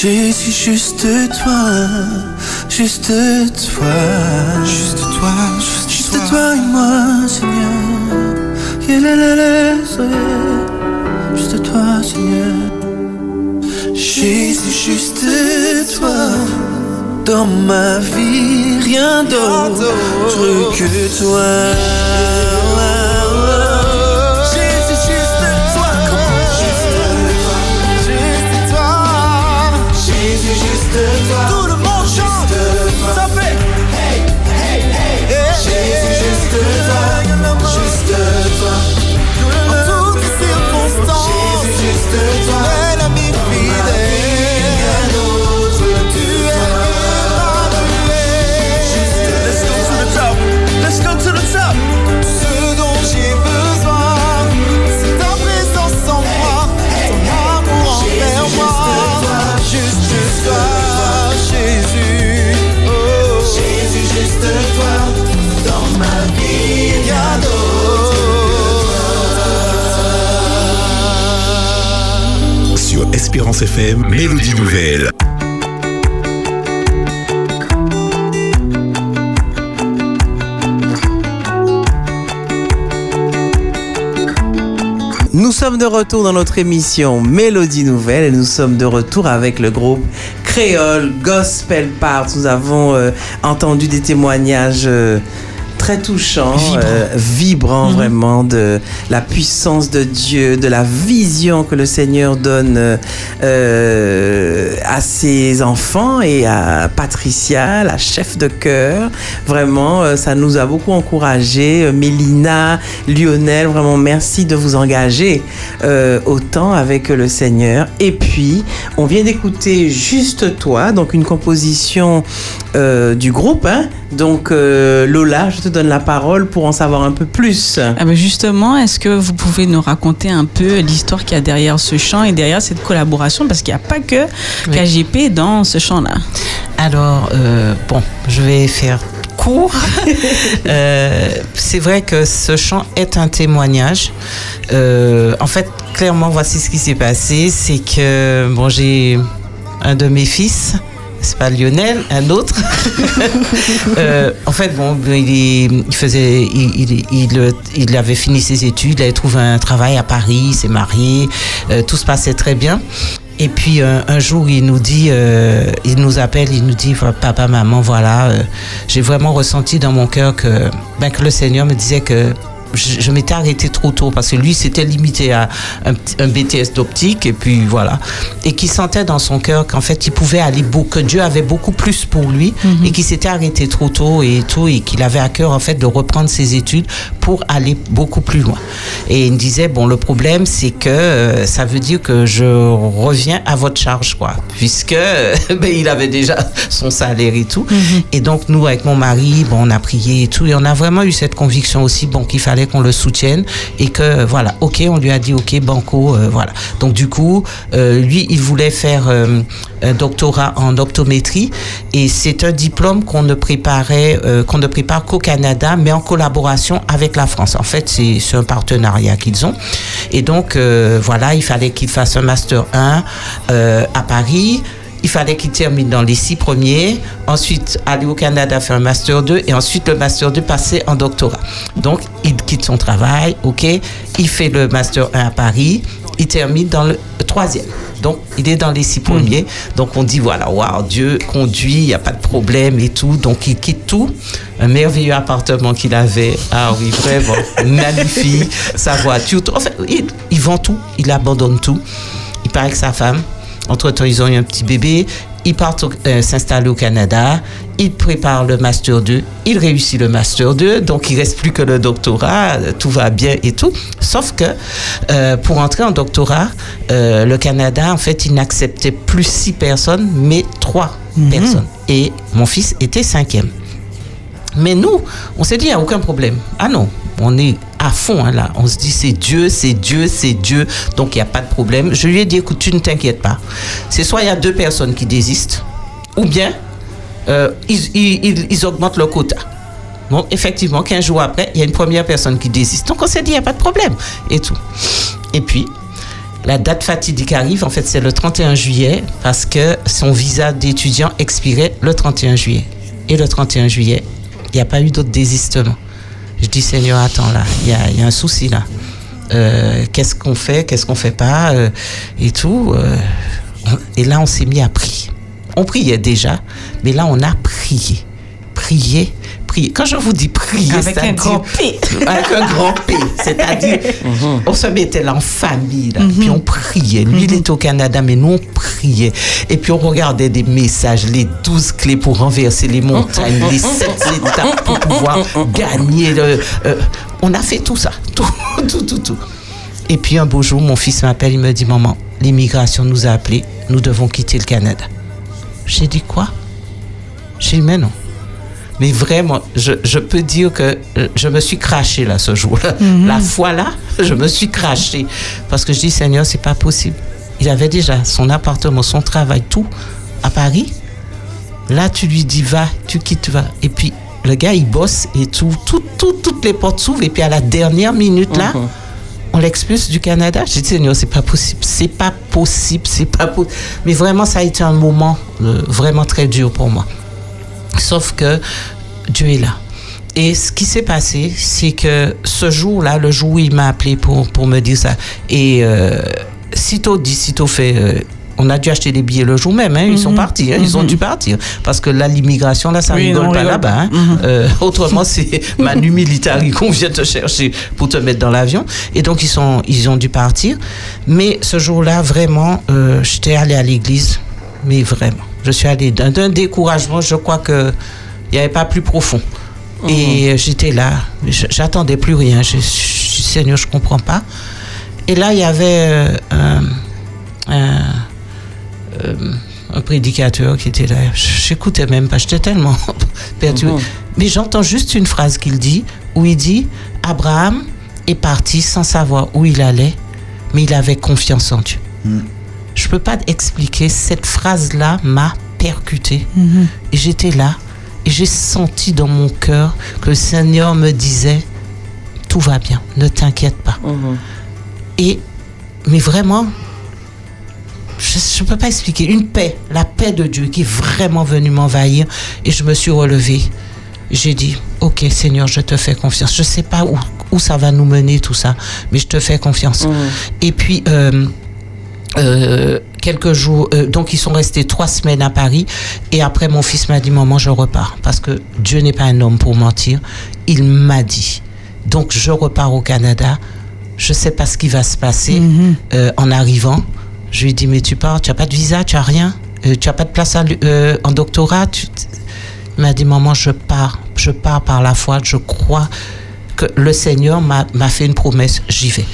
[0.00, 1.06] Jésus, juste
[1.42, 1.88] toi.
[2.68, 3.88] Juste toi.
[4.64, 5.32] Juste toi.
[5.88, 6.54] Juste, toi.
[6.54, 7.72] et moi, Seigneur.
[11.34, 12.54] Juste toi, Seigneur.
[13.92, 15.24] Jésus, juste
[15.98, 16.28] toi.
[17.24, 22.37] Dans ma vie, rien d'autre que toi.
[73.28, 75.10] Espérance FM, Mélodie Nouvelle.
[85.34, 89.58] Nous sommes de retour dans notre émission Mélodie Nouvelle et nous sommes de retour avec
[89.58, 90.02] le groupe
[90.42, 92.28] Créole Gospel Parts.
[92.34, 93.10] Nous avons euh,
[93.42, 95.18] entendu des témoignages euh,
[95.88, 96.54] très touchants,
[97.16, 97.86] Vibrants.
[97.86, 97.96] euh, Mhm.
[97.96, 102.96] vraiment de la puissance de Dieu, de la vision que le Seigneur donne euh,
[103.42, 109.10] euh, à ses enfants et à Patricia, la chef de chœur.
[109.46, 111.90] Vraiment, ça nous a beaucoup encouragé.
[111.92, 115.40] Mélina, Lionel, vraiment merci de vous engager
[115.84, 117.88] euh, autant avec le Seigneur.
[117.98, 118.62] Et puis,
[118.98, 122.22] on vient d'écouter Juste toi, donc une composition
[122.74, 123.64] du groupe.
[123.66, 123.86] hein.
[124.12, 127.78] Donc, euh, Lola, je te donne la parole pour en savoir un peu plus.
[127.78, 131.42] Ah ben justement, est-ce que vous pouvez nous raconter un peu l'histoire qu'il y a
[131.42, 133.46] derrière ce chant et derrière cette collaboration?
[133.46, 134.24] Parce qu'il n'y a pas que
[134.68, 134.76] Oui.
[134.76, 136.14] KGP dans ce chant-là.
[136.78, 138.98] Alors, euh, bon, je vais faire
[139.36, 139.72] court.
[140.66, 144.12] Euh, c'est vrai que ce chant est un témoignage.
[144.72, 147.48] Euh, en fait, clairement, voici ce qui s'est passé.
[147.50, 149.18] C'est que, bon, j'ai
[149.82, 150.74] un de mes fils,
[151.20, 152.54] c'est pas Lionel, un autre.
[153.96, 159.58] Euh, en fait, bon, il, faisait, il, avait fini ses études, il avait trouvé un
[159.58, 161.28] travail à Paris, il s'est marié,
[161.70, 162.80] euh, tout se passait très bien.
[163.38, 165.10] Et puis euh, un jour, il nous dit,
[165.84, 168.30] il nous appelle, il nous dit, papa, maman, voilà,
[168.86, 172.32] j'ai vraiment ressenti dans mon cœur que, ben, que le Seigneur me disait que
[172.74, 175.48] je, je m'étais arrêtée trop tôt parce que lui s'était limité à
[175.84, 175.92] un,
[176.28, 177.98] BTS d'optique et puis voilà.
[178.44, 181.42] Et qui sentait dans son cœur qu'en fait il pouvait aller beaucoup, que Dieu avait
[181.42, 182.54] beaucoup plus pour lui
[182.84, 185.74] et qu'il s'était arrêté trop tôt et tout et qu'il avait à cœur en fait
[185.74, 186.86] de reprendre ses études
[187.20, 188.58] pour aller beaucoup plus loin.
[189.08, 192.44] Et il me disait bon le problème c'est que euh, ça veut dire que je
[192.44, 194.96] reviens à votre charge quoi puisque
[195.50, 196.36] ben, il avait déjà
[196.68, 197.66] son salaire et tout.
[198.12, 200.74] Et donc nous avec mon mari bon on a prié et tout et on a
[200.74, 203.44] vraiment eu cette conviction aussi bon qu'il fallait qu'on le soutienne
[203.78, 206.52] et que voilà ok on lui a dit ok banco euh, voilà.
[206.80, 207.44] Donc du coup
[207.74, 209.42] euh, lui il voulait faire euh,
[209.82, 211.50] un doctorat en optométrie
[211.92, 216.80] et c'est un diplôme qu'on ne préparait qu'on ne prépare qu'au Canada mais en collaboration
[216.88, 217.54] avec la France.
[217.54, 219.54] En fait c'est un partenariat qu'ils ont.
[220.10, 223.04] Et donc voilà il fallait qu'il fasse un master 1
[223.50, 224.62] euh, à Paris
[225.02, 229.22] il fallait qu'il termine dans les six premiers, ensuite aller au Canada faire un master
[229.22, 231.40] 2 et ensuite le master 2 passer en doctorat.
[231.76, 233.64] Donc il quitte son travail, ok,
[234.18, 235.82] il fait le master 1 à Paris,
[236.18, 237.66] il termine dans le troisième.
[238.02, 239.46] Donc il est dans les six premiers.
[239.76, 243.16] Donc on dit voilà, waouh, Dieu conduit, il n'y a pas de problème et tout.
[243.16, 244.10] Donc il quitte tout,
[244.60, 246.36] un merveilleux appartement qu'il avait.
[246.50, 247.34] Ah oui, vraiment
[247.66, 249.42] magnifique, sa voiture.
[249.42, 249.54] tout.
[249.54, 251.80] En fait, il, il vend tout, il abandonne tout.
[252.44, 253.20] Il paraît que sa femme,
[253.68, 255.06] entre-temps, ils ont eu un petit bébé.
[255.44, 257.40] Ils partent euh, s'installer au Canada.
[257.78, 259.22] Ils préparent le Master 2.
[259.46, 260.80] Il réussit le Master 2.
[260.80, 262.56] Donc, il reste plus que le doctorat.
[262.78, 263.72] Tout va bien et tout.
[264.00, 264.44] Sauf que
[265.10, 266.48] euh, pour entrer en doctorat,
[266.90, 270.96] euh, le Canada, en fait, il n'acceptait plus six personnes, mais trois
[271.30, 271.66] personnes.
[271.88, 273.48] Et mon fils était cinquième.
[274.56, 275.02] Mais nous,
[275.36, 276.36] on s'est dit, il n'y a aucun problème.
[276.58, 276.88] Ah non,
[277.20, 278.50] on est à fond hein, là.
[278.56, 280.66] On se dit, c'est Dieu, c'est Dieu, c'est Dieu.
[280.96, 281.94] Donc, il n'y a pas de problème.
[281.94, 283.38] Je lui ai dit, écoute, tu ne t'inquiètes pas.
[283.90, 285.64] C'est soit il y a deux personnes qui désistent,
[286.16, 286.52] ou bien
[287.28, 289.36] euh, ils, augmentent le quota.
[290.10, 292.88] Bon, effectivement, 15 jours après, il y a une première personne qui désiste.
[292.88, 293.94] Donc, on s'est dit, il n'y a pas de problème.
[294.30, 294.56] Et tout.
[295.34, 295.66] Et puis,
[296.46, 301.10] la date fatidique arrive, en fait, c'est le 31 juillet, parce que son visa d'étudiant
[301.18, 302.64] expirait le 31 juillet.
[303.10, 304.02] Et le 31 juillet,
[304.52, 305.74] il n'y a pas eu d'autre désistement.
[306.40, 308.64] Je dis, Seigneur, attends là, il y a, un souci là.
[309.34, 311.70] Euh, qu'est-ce qu'on fait, qu'est-ce qu'on fait pas, euh,
[312.18, 312.72] et tout.
[312.74, 312.96] euh,
[313.96, 315.10] et là, on s'est mis à prier.
[315.56, 316.40] On priait déjà,
[316.84, 318.04] mais là, on a prié.
[318.54, 319.12] Prier,
[319.58, 319.72] prier.
[319.72, 321.78] Quand je vous dis prier, Avec un grand P.
[322.06, 322.94] Avec un grand P.
[323.22, 323.78] C'est-à-dire,
[324.46, 327.04] on se mettait là en famille, là, puis on priait.
[327.04, 329.12] Lui, il était au Canada, mais nous, on priait.
[329.48, 333.90] Et puis, on regardait des messages, les 12 clés pour renverser les montagnes, les 7
[334.16, 335.18] étapes pour pouvoir
[335.52, 336.12] gagner.
[336.14, 336.74] Le, euh,
[337.22, 337.90] on a fait tout ça.
[338.14, 338.26] Tout,
[338.66, 339.16] tout, tout, tout.
[339.88, 343.10] Et puis, un beau jour, mon fils m'appelle, il me dit, maman, l'immigration nous a
[343.10, 344.84] appelés, nous devons quitter le Canada.
[345.64, 346.28] J'ai dit, quoi?
[347.38, 347.90] J'ai dit, mais non.
[348.80, 352.74] Mais vraiment, je, je peux dire que euh, je me suis craché là ce jour-là.
[353.06, 353.66] La fois là,
[354.02, 355.06] je me suis craché.
[355.48, 356.96] Parce que je dis, Seigneur, c'est pas possible.
[357.40, 359.66] Il avait déjà son appartement, son travail, tout
[360.22, 360.72] à Paris.
[361.70, 363.44] Là, tu lui dis, va, tu quittes, va.
[363.62, 363.92] Et puis,
[364.24, 367.02] le gars, il bosse et tout, tout, tout- toutes les portes s'ouvrent.
[367.02, 368.52] Et puis, à la dernière minute, là,
[369.32, 370.44] on l'expulse du Canada.
[370.46, 373.54] J'ai dit, Seigneur, c'est pas possible, c'est pas possible, c'est pas possible.
[373.84, 376.86] Mais vraiment, ça a été un moment euh, vraiment très dur pour moi.
[377.78, 378.40] Sauf que
[379.08, 379.56] Dieu est là.
[380.16, 383.96] Et ce qui s'est passé, c'est que ce jour-là, le jour où il m'a appelé
[383.96, 384.96] pour, pour me dire ça,
[385.30, 386.00] et euh,
[386.52, 387.92] sitôt dit, sitôt fait, euh,
[388.36, 390.76] on a dû acheter des billets le jour même, hein, ils sont partis, hein, ils
[390.76, 391.38] ont dû partir.
[391.62, 393.80] Parce que là, l'immigration, là, ça Oui, rigole non, pas là-bas.
[393.82, 393.90] hein.
[394.24, 398.64] Euh, autrement, c'est Manu Militari qu'on vient te chercher pour te mettre dans l'avion.
[398.96, 400.56] Et donc, ils, sont, ils ont dû partir.
[401.06, 404.18] Mais ce jour-là, vraiment, euh, j'étais allée à l'église,
[404.64, 405.24] mais vraiment.
[405.44, 407.72] Je suis allée d'un découragement, je crois que
[408.30, 409.20] il n'y avait pas plus profond.
[409.88, 410.92] Et j'étais là,
[411.26, 412.42] j'attendais plus rien.
[412.42, 414.22] Je, je, Seigneur, je comprends pas.
[415.06, 416.62] Et là, il y avait euh, un,
[417.46, 417.80] un,
[419.04, 419.32] euh,
[419.72, 420.96] un prédicateur qui était là.
[421.14, 422.76] J'écoutais même pas, j'étais tellement
[423.40, 423.66] perdu.
[424.16, 426.66] Mais j'entends juste une phrase qu'il dit, où il dit
[427.02, 427.64] Abraham
[428.06, 429.94] est parti sans savoir où il allait,
[430.54, 431.78] mais il avait confiance en Dieu.
[432.78, 436.24] Je peux pas expliquer, cette phrase-là m'a percuté.
[436.92, 437.56] Et j'étais là,
[438.06, 441.42] et j'ai senti dans mon cœur que le Seigneur me disait
[442.28, 443.78] Tout va bien, ne t'inquiète pas.
[444.96, 445.18] Et,
[445.88, 446.46] mais vraiment,
[447.98, 451.50] je ne peux pas expliquer, une paix, la paix de Dieu qui est vraiment venue
[451.50, 452.06] m'envahir,
[452.44, 453.42] et je me suis relevée.
[454.12, 456.32] J'ai dit, ok Seigneur, je te fais confiance.
[456.32, 456.96] Je ne sais pas où,
[457.32, 458.54] où ça va nous mener tout ça,
[458.92, 459.84] mais je te fais confiance.
[460.40, 461.26] Et puis, euh,
[462.16, 465.66] euh, quelques jours, euh, donc ils sont restés trois semaines à Paris.
[466.12, 467.96] Et après, mon fils m'a dit, maman, je repars.
[468.02, 470.00] Parce que Dieu n'est pas un homme pour mentir.
[470.46, 471.42] Il m'a dit,
[471.86, 473.38] Donc je repars au Canada.
[473.96, 475.74] Je sais pas ce qui va se passer Mhm.
[475.94, 476.80] euh, en arrivant.
[477.30, 479.34] Je lui ai dit mais tu pars, tu as pas de visa, tu as rien,
[479.66, 481.66] Euh, tu as pas de place à euh, en doctorat.
[481.66, 481.86] Tu...
[482.78, 485.88] Il m'a dit maman je pars, je pars par la foi, je crois
[486.56, 489.04] que le Seigneur m'a fait une promesse, j'y vais.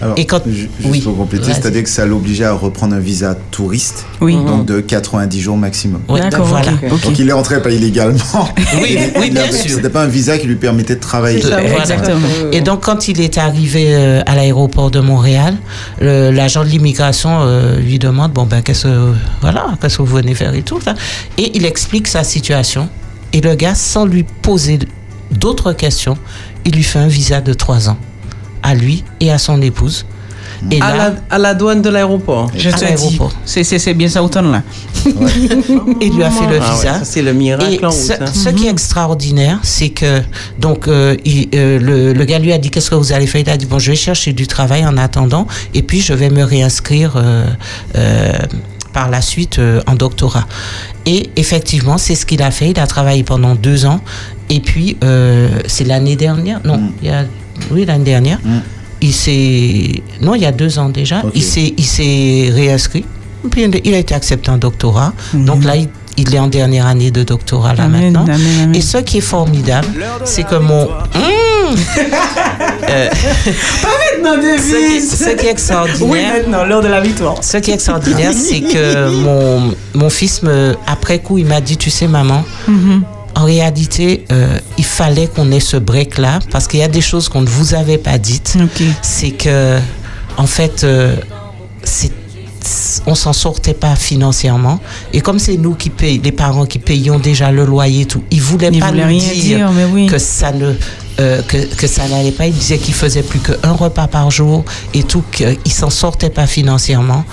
[0.00, 2.98] Alors, Et quand- ju- juste oui, pour compléter, c'est-à-dire que ça l'obligeait à reprendre un
[2.98, 4.34] visa touriste, Oui.
[4.34, 6.00] donc de 90 jours maximum.
[6.08, 6.72] Oui, D'accord, voilà.
[7.04, 8.18] Donc il est rentré pas illégalement.
[8.82, 9.70] Oui, oui, Il bien avait- sûr.
[9.76, 11.40] C'était pas un visa qui lui permettait de travailler.
[11.40, 11.78] C'est ça, Voilà.
[11.78, 12.26] Exactement.
[12.52, 15.56] Et donc, quand il est arrivé euh, à l'aéroport de Montréal,
[16.00, 20.34] l'agent de l'immigration euh, lui demande bon ben qu'est-ce que voilà qu'est-ce que vous venez
[20.34, 20.94] faire et tout ça.
[21.38, 22.88] Et il explique sa situation.
[23.32, 24.78] Et le gars, sans lui poser
[25.30, 26.16] d'autres questions,
[26.64, 27.96] il lui fait un visa de trois ans
[28.64, 30.04] à lui et à son épouse.
[30.70, 32.50] Et À là, la, à la douane de l'aéroport.
[32.56, 33.32] Je à te dis, l'aéroport.
[33.44, 34.62] c'est bien ça autant là.
[36.00, 37.04] il lui a fait le Ah ouais, visa.
[37.04, 38.22] c'est le miracle Et en ce, route.
[38.22, 38.26] hein.
[38.32, 40.22] ce qui est extraordinaire, c'est que
[40.58, 43.42] donc euh, il- euh, le, le gars lui a dit qu'est-ce que vous allez faire?
[43.42, 46.30] Il a dit bon je vais chercher du travail en attendant et puis je vais
[46.30, 47.44] me réinscrire euh,
[47.96, 48.32] euh,
[48.92, 50.46] par la suite euh, en doctorat.
[51.04, 52.70] Et effectivement, c'est ce qu'il a fait.
[52.70, 54.00] Il a travaillé pendant deux ans
[54.48, 56.92] et puis euh, c'est l'année dernière, non, Mm.
[57.02, 57.24] il y a
[57.70, 58.38] oui l'année dernière.
[58.44, 58.60] Mm.
[59.00, 61.22] Il s'est non il y a deux ans déjà.
[61.34, 63.04] Il s'est réinscrit.
[63.50, 65.12] Puis il a été accepté en doctorat.
[65.34, 68.24] Donc là il, il est en dernière année de doctorat là Amen, maintenant.
[68.24, 68.74] amen, amen.
[68.74, 69.88] Et ce qui est formidable,
[70.24, 70.84] c'est que mon.
[70.86, 71.74] Mmh
[72.90, 73.08] Euh,
[74.58, 76.34] ce, qui, ce qui est extraordinaire.
[76.34, 77.42] maintenant, l'heure de la victoire.
[77.42, 81.76] Ce qui est extraordinaire, c'est que mon, mon fils, me, après coup, il m'a dit,
[81.76, 82.44] tu sais, maman,
[83.34, 84.58] en réalité, euh,
[84.94, 87.98] fallait qu'on ait ce break-là, parce qu'il y a des choses qu'on ne vous avait
[87.98, 88.56] pas dites.
[89.02, 89.78] C'est que,
[90.36, 91.16] en fait, euh,
[91.82, 92.12] c'est
[93.06, 94.80] on s'en sortait pas financièrement
[95.12, 98.24] et comme c'est nous qui payons les parents qui payons déjà le loyer et tout
[98.30, 100.06] ils voulaient pas nous dire, dire, mais oui.
[100.06, 100.72] que ça ne
[101.20, 102.46] euh, que, que ça n'allait pas.
[102.48, 104.64] Il disait qu'il faisait plus qu'un repas par jour
[104.94, 107.24] et tout, qu'il s'en sortait pas financièrement.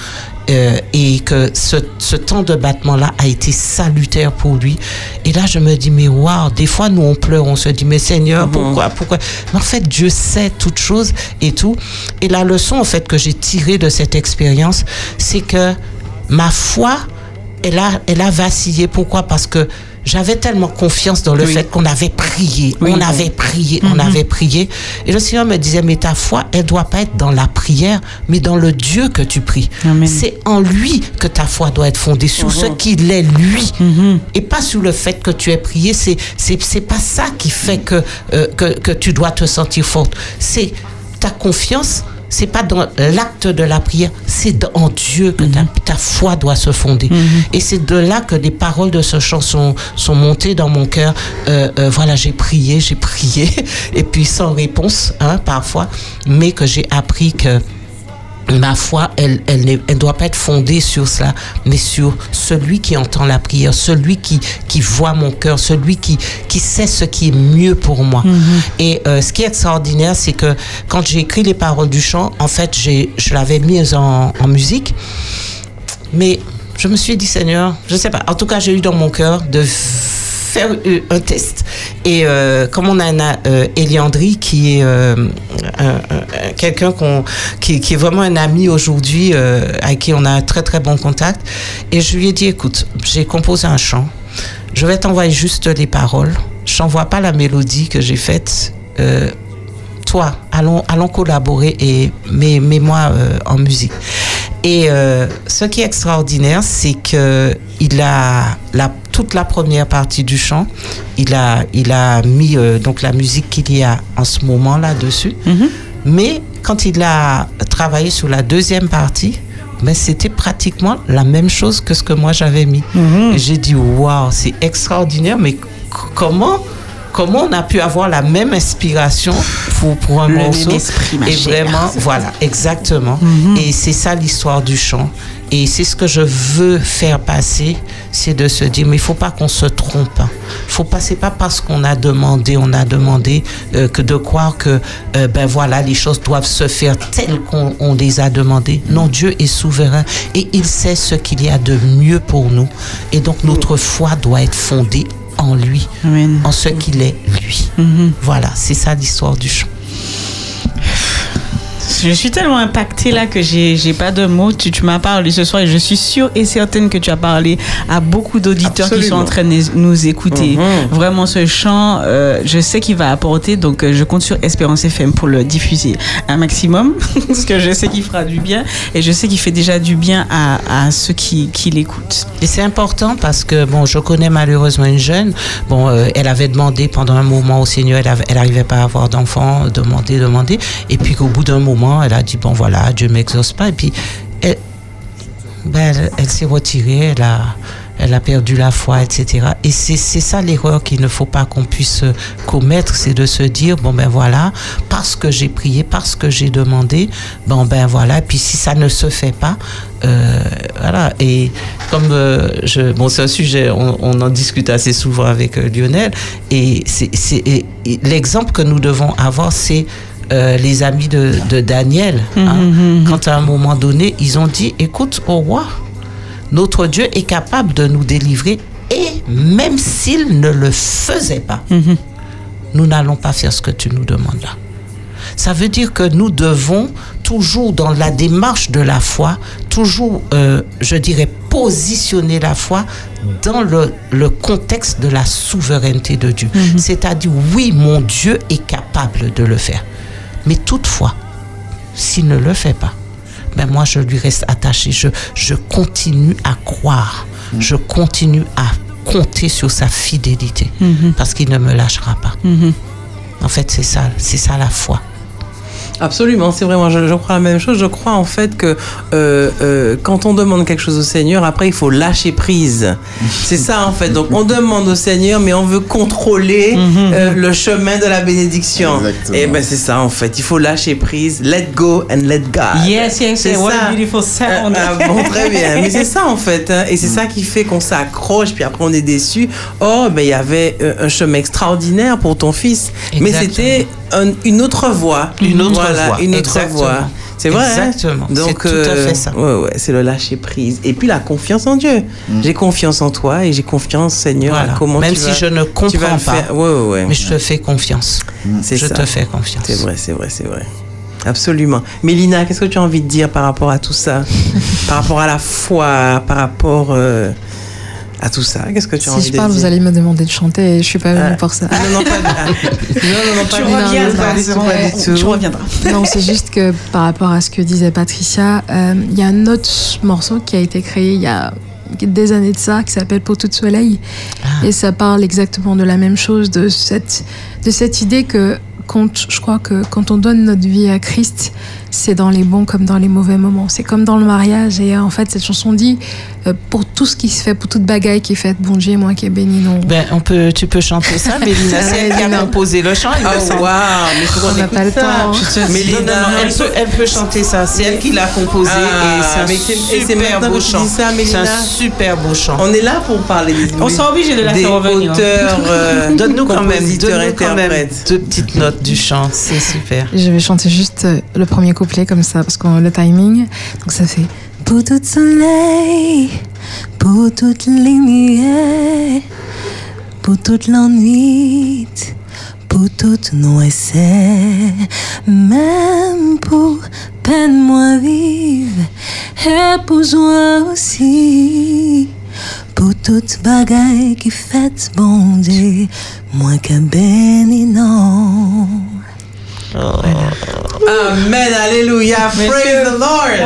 [0.49, 4.77] Euh, et que ce, ce temps de battement-là a été salutaire pour lui.
[5.23, 7.85] Et là, je me dis, mais waouh, des fois, nous, on pleure, on se dit,
[7.85, 9.17] mais Seigneur, pourquoi, pourquoi?
[9.53, 11.75] Mais en fait, Dieu sait toutes choses et tout.
[12.21, 14.83] Et la leçon, en fait, que j'ai tirée de cette expérience,
[15.17, 15.73] c'est que
[16.29, 16.97] ma foi,
[17.63, 18.87] elle a, elle a vacillé.
[18.87, 19.23] Pourquoi?
[19.23, 19.67] Parce que
[20.05, 21.53] j'avais tellement confiance dans le Oui.
[21.53, 22.91] fait qu'on avait prié, Oui.
[22.95, 24.67] on avait prié, on avait prié.
[25.05, 28.01] Et le Seigneur me disait, mais ta foi, elle doit pas être dans la prière,
[28.27, 29.69] mais dans le Dieu que tu pries.
[29.85, 30.07] Amen.
[30.07, 33.71] C'est en lui que ta foi doit être fondée, sur ce qu'il est lui,
[34.33, 35.93] et pas sur le fait que tu aies prié.
[35.93, 39.85] C'est c'est c'est pas ça qui fait que euh, que que tu dois te sentir
[39.85, 40.13] forte.
[40.39, 40.73] C'est
[41.19, 42.03] ta confiance.
[42.33, 46.35] C'est pas dans l'acte de la prière, c'est dans- en Dieu que ta, ta foi
[46.37, 47.09] doit se fonder.
[47.53, 50.85] Et c'est de là que les paroles de ce chant sont, sont montées dans mon
[50.85, 51.13] cœur.
[51.49, 53.49] Euh, euh, voilà, j'ai prié, j'ai prié,
[53.93, 55.89] et puis sans réponse, hein, parfois,
[56.25, 57.59] mais que j'ai appris que
[58.57, 61.33] ma foi, elle, elle ne elle doit pas être fondée sur cela,
[61.65, 66.17] mais sur celui qui entend la prière, celui qui, qui voit mon cœur, celui qui,
[66.47, 68.23] qui sait ce qui est mieux pour moi.
[68.79, 70.55] Et euh, ce qui est extraordinaire, c'est que
[70.87, 74.93] quand j'ai écrit les paroles du chant, en fait, je l'avais mise en, en musique,
[76.13, 76.39] mais
[76.77, 79.09] je me suis dit, Seigneur, je sais pas, en tout cas, j'ai eu dans mon
[79.09, 79.63] cœur de
[80.51, 81.63] faire euh, un test.
[82.03, 83.11] Et euh, comme on a
[83.47, 85.29] euh, Eliandri qui est un-
[85.79, 86.01] un-
[86.57, 86.93] quelqu'un
[87.59, 91.41] qui, est vraiment un ami aujourd'hui, avec qui on a un très très bon contact,
[91.91, 94.07] et je lui ai dit, écoute, j'ai composé un chant,
[94.73, 96.33] je vais t'envoyer juste les paroles,
[96.65, 98.73] je t'envoie pas la mélodie que j'ai faite.
[100.05, 103.11] Toi, allons, allons collaborer et mets, mets-moi
[103.45, 103.93] en musique.
[104.63, 104.89] Et
[105.47, 108.91] ce qui est extraordinaire, c'est que il a la,
[109.21, 110.65] toute la première partie du chant,
[111.17, 114.77] il a, il a mis euh, donc la musique qu'il y a en ce moment
[114.77, 115.35] là dessus.
[116.05, 119.39] Mais quand il a travaillé sur la deuxième partie,
[119.83, 122.83] ben c'était pratiquement la même chose que ce que moi j'avais mis.
[123.33, 125.55] Et j'ai dit waouh, c'est extraordinaire, mais
[126.15, 126.57] comment
[127.13, 129.33] comment on a pu avoir la même inspiration
[129.79, 130.71] pour, pour un Le même morceau?
[130.71, 131.65] esprit, ma et chère.
[131.65, 133.19] vraiment voilà exactement.
[133.59, 135.09] Et c'est ça l'histoire du chant
[135.51, 137.77] et c'est ce que je veux faire passer
[138.11, 140.21] c'est de se dire mais il faut pas qu'on se trompe
[140.67, 143.43] faut pas c'est pas parce qu'on a demandé on a demandé
[143.75, 144.79] euh, que de croire que
[145.15, 149.07] euh, ben voilà les choses doivent se faire telles qu'on on les a demandées non
[149.07, 152.69] Dieu est souverain et il sait ce qu'il y a de mieux pour nous
[153.11, 155.05] et donc notre foi doit être fondée
[155.37, 156.39] en lui Amen.
[156.43, 157.69] en ce qu'il est lui.
[158.21, 159.67] Voilà, c'est ça l'histoire du chant.
[162.03, 164.51] Je suis tellement impactée là que j'ai pas de mots.
[164.51, 167.17] Tu, tu m'as parlé ce soir et je suis sûre et certaine que tu as
[167.17, 167.57] parlé
[167.89, 170.57] à beaucoup d'auditeurs qui sont en train de nous écouter.
[170.57, 170.87] Mhm.
[170.91, 174.85] Vraiment, ce chant, euh, je sais qu'il va apporter, donc euh, je compte sur Espérance
[174.85, 175.95] FM pour le diffuser
[176.27, 176.93] un maximum,
[177.27, 178.63] parce que je sais qu'il fera du bien
[178.95, 182.25] et je sais qu'il fait déjà du bien à, à ceux qui, qui l'écoutent.
[182.41, 185.33] Et c'est important parce que, bon, je connais malheureusement une jeune.
[185.69, 188.77] Bon, euh, elle avait demandé pendant un moment au Seigneur, elle, avait- elle arrivait pas
[188.77, 190.57] à avoir d'enfant, demandé, demandé.
[190.89, 193.69] Et puis qu'au bout d'un moment, elle a dit, bon, voilà, Dieu m'exauce pas.
[193.69, 193.91] Et puis,
[194.41, 194.57] elle,
[195.65, 195.93] ben,
[196.27, 197.55] s'est retirée, elle a,
[198.01, 199.47] elle a perdu la foi, etc.
[199.63, 202.13] Et c'est ça l'erreur qu'il ne faut pas qu'on puisse euh,
[202.47, 204.51] commettre, c'est de se dire, bon ben voilà,
[204.89, 207.09] parce que j'ai prié, parce que j'ai demandé,
[207.45, 209.55] bon ben voilà, et puis si ça ne se fait pas,
[210.03, 210.41] euh,
[210.79, 211.13] voilà.
[211.19, 211.51] Et
[211.91, 212.49] comme euh,
[212.95, 216.11] bon, c'est un sujet, on, en discute assez souvent avec Lionel,
[216.49, 217.11] et c'est
[218.03, 219.85] l'exemple que nous devons avoir, c'est
[220.31, 222.21] euh, les amis de, de Daniel.
[222.37, 222.55] hein.
[223.07, 225.65] Quand à un moment donné, ils ont dit, écoute, au roi,
[226.51, 228.59] notre Dieu est capable de nous délivrer
[228.89, 231.61] et même s'il ne le faisait pas,
[232.73, 234.49] nous n'allons pas faire ce que tu nous demandes là.
[235.35, 236.89] Ça veut dire que nous devons
[237.23, 239.37] toujours dans la démarche de la foi,
[239.69, 242.85] toujours, euh, je dirais, positionner la foi
[243.43, 246.49] dans le, le contexte de la souveraineté de Dieu.
[246.77, 249.85] C'est-à-dire, oui, mon Dieu est capable de le faire.
[250.45, 251.15] Mais toutefois,
[251.93, 252.93] s'il ne le fait pas,
[253.57, 254.91] ben moi je lui reste attaché.
[254.91, 257.25] Je, je continue à croire.
[257.59, 258.63] Je continue à
[259.03, 260.71] compter sur sa fidélité.
[261.17, 262.33] Parce qu'il ne me lâchera pas.
[263.43, 265.01] En fait, c'est ça, c'est ça la foi.
[266.01, 267.77] Absolument, c'est vraiment, je, je crois la même chose.
[267.77, 268.75] Je crois en fait que
[269.13, 272.95] euh, euh, quand on demande quelque chose au Seigneur, après il faut lâcher prise.
[273.43, 274.09] C'est ça en fait.
[274.09, 278.97] Donc on demande au Seigneur, mais on veut contrôler euh, le chemin de la bénédiction.
[278.99, 279.37] Exactement.
[279.37, 280.37] Et ben c'est ça en fait.
[280.39, 282.85] Il faut lâcher prise, let go and let God.
[282.87, 283.57] Yes, yes, C'est yes.
[283.59, 283.85] What ça.
[283.85, 284.75] a beautiful sound.
[284.75, 285.75] Ah, ah, bon, très bien.
[285.81, 286.69] Mais c'est ça en fait.
[286.71, 286.85] hein.
[286.89, 289.49] Et c'est ça qui fait qu'on s'accroche, puis après on est déçu.
[289.79, 292.91] Oh, ben il y avait un chemin extraordinaire pour ton fils.
[293.19, 295.29] Mais c'était un- une autre voie.
[295.41, 296.21] Une autre Voilà, voie.
[296.21, 296.77] Une autre Exactement.
[296.79, 297.07] voie.
[297.37, 297.63] C'est vrai.
[297.65, 298.27] hein Exactement.
[298.29, 299.31] C'est Donc, tout à euh, fait ça.
[299.35, 300.79] Ouais, ouais, c'est le lâcher prise.
[300.83, 302.03] Et puis la confiance en Dieu.
[302.41, 304.73] J'ai confiance en toi et j'ai confiance, Seigneur, Voilà.
[304.73, 306.55] à comment Même tu si vas- je ne comprends pas, faire.
[306.55, 308.19] Ouais, mais je te fais confiance.
[308.61, 308.93] C'est Je ça.
[308.95, 309.63] te fais confiance.
[309.65, 310.65] C'est vrai, c'est vrai, c'est vrai.
[311.25, 311.83] Absolument.
[312.03, 314.23] Mélina, qu'est-ce que tu as envie de dire par rapport à tout ça?
[314.87, 317.31] Par rapport à la foi, par rapport euh,
[318.21, 319.79] à tout ça Qu'est-ce que tu as envie Si je de parle, dire vous allez
[319.79, 321.37] me demander de chanter et je suis pas venue Ah.
[321.37, 321.65] pour ça.
[321.67, 322.45] Non, non, pas du ah.
[322.45, 323.75] Non, non, non, pas Tu du tout.
[323.85, 325.59] reviendras, Pas tu reviendras.
[325.91, 329.27] Non, c'est juste que par rapport à ce que disait Patricia, euh, il y a
[329.27, 329.69] un autre
[330.03, 331.53] morceau qui a été créé il y a
[331.99, 333.99] des années de ça qui s'appelle Pour tout de soleil
[334.63, 337.25] et ça parle exactement de la même chose de cette
[337.65, 338.57] de cette idée que
[338.87, 341.51] quand je crois que quand on donne notre vie à Christ
[341.91, 344.95] c'est dans les bons comme dans les mauvais moments c'est comme dans le mariage et
[344.95, 345.99] euh, en fait cette chanson dit
[346.47, 348.97] euh, pour tout ce qui se fait pour toute bagaille qui est faite bon Dieu
[348.97, 351.81] moi qui est béni non Ben, on peut, tu peux chanter ça, Mélina.
[351.81, 353.09] C'est elle qui a composé le chant.
[353.23, 355.01] Oh, waouh, On n'a pas le temps.
[355.01, 357.65] Non, non, Mélina, non, elle, peut, elle peut chanter ça.
[357.67, 360.85] C'est elle qui l'a composé Ah, et c'est- c'est un super beau chant.
[360.87, 362.57] C'est un super beau chant.
[362.59, 365.11] On est là pour parler des On sera obligé de la faire revenir.
[365.11, 365.13] hein.
[365.13, 367.71] auteurs, euh, Donne-nous quand même, donne-nous quand même
[368.07, 369.29] deux petites notes du chant.
[369.31, 370.07] C'est super.
[370.13, 371.73] Je vais chanter juste le premier
[372.07, 373.47] comme ça, parce qu'on a le timing.
[373.79, 374.25] Donc ça fait
[374.65, 376.29] Pour tout soleil,
[376.99, 379.21] pour toute lumière,
[380.21, 381.87] pour toute l'ennui,
[382.69, 383.99] pour toute noisette,
[385.27, 386.77] même pour
[387.23, 388.85] peine moi vive,
[389.45, 392.09] et pour joie aussi.
[392.75, 395.87] Pour toute bagaille qui fait bon Dieu,
[396.33, 398.90] moins qu'un béni non.
[399.73, 403.39] Amen, alléluia, praise the Lord.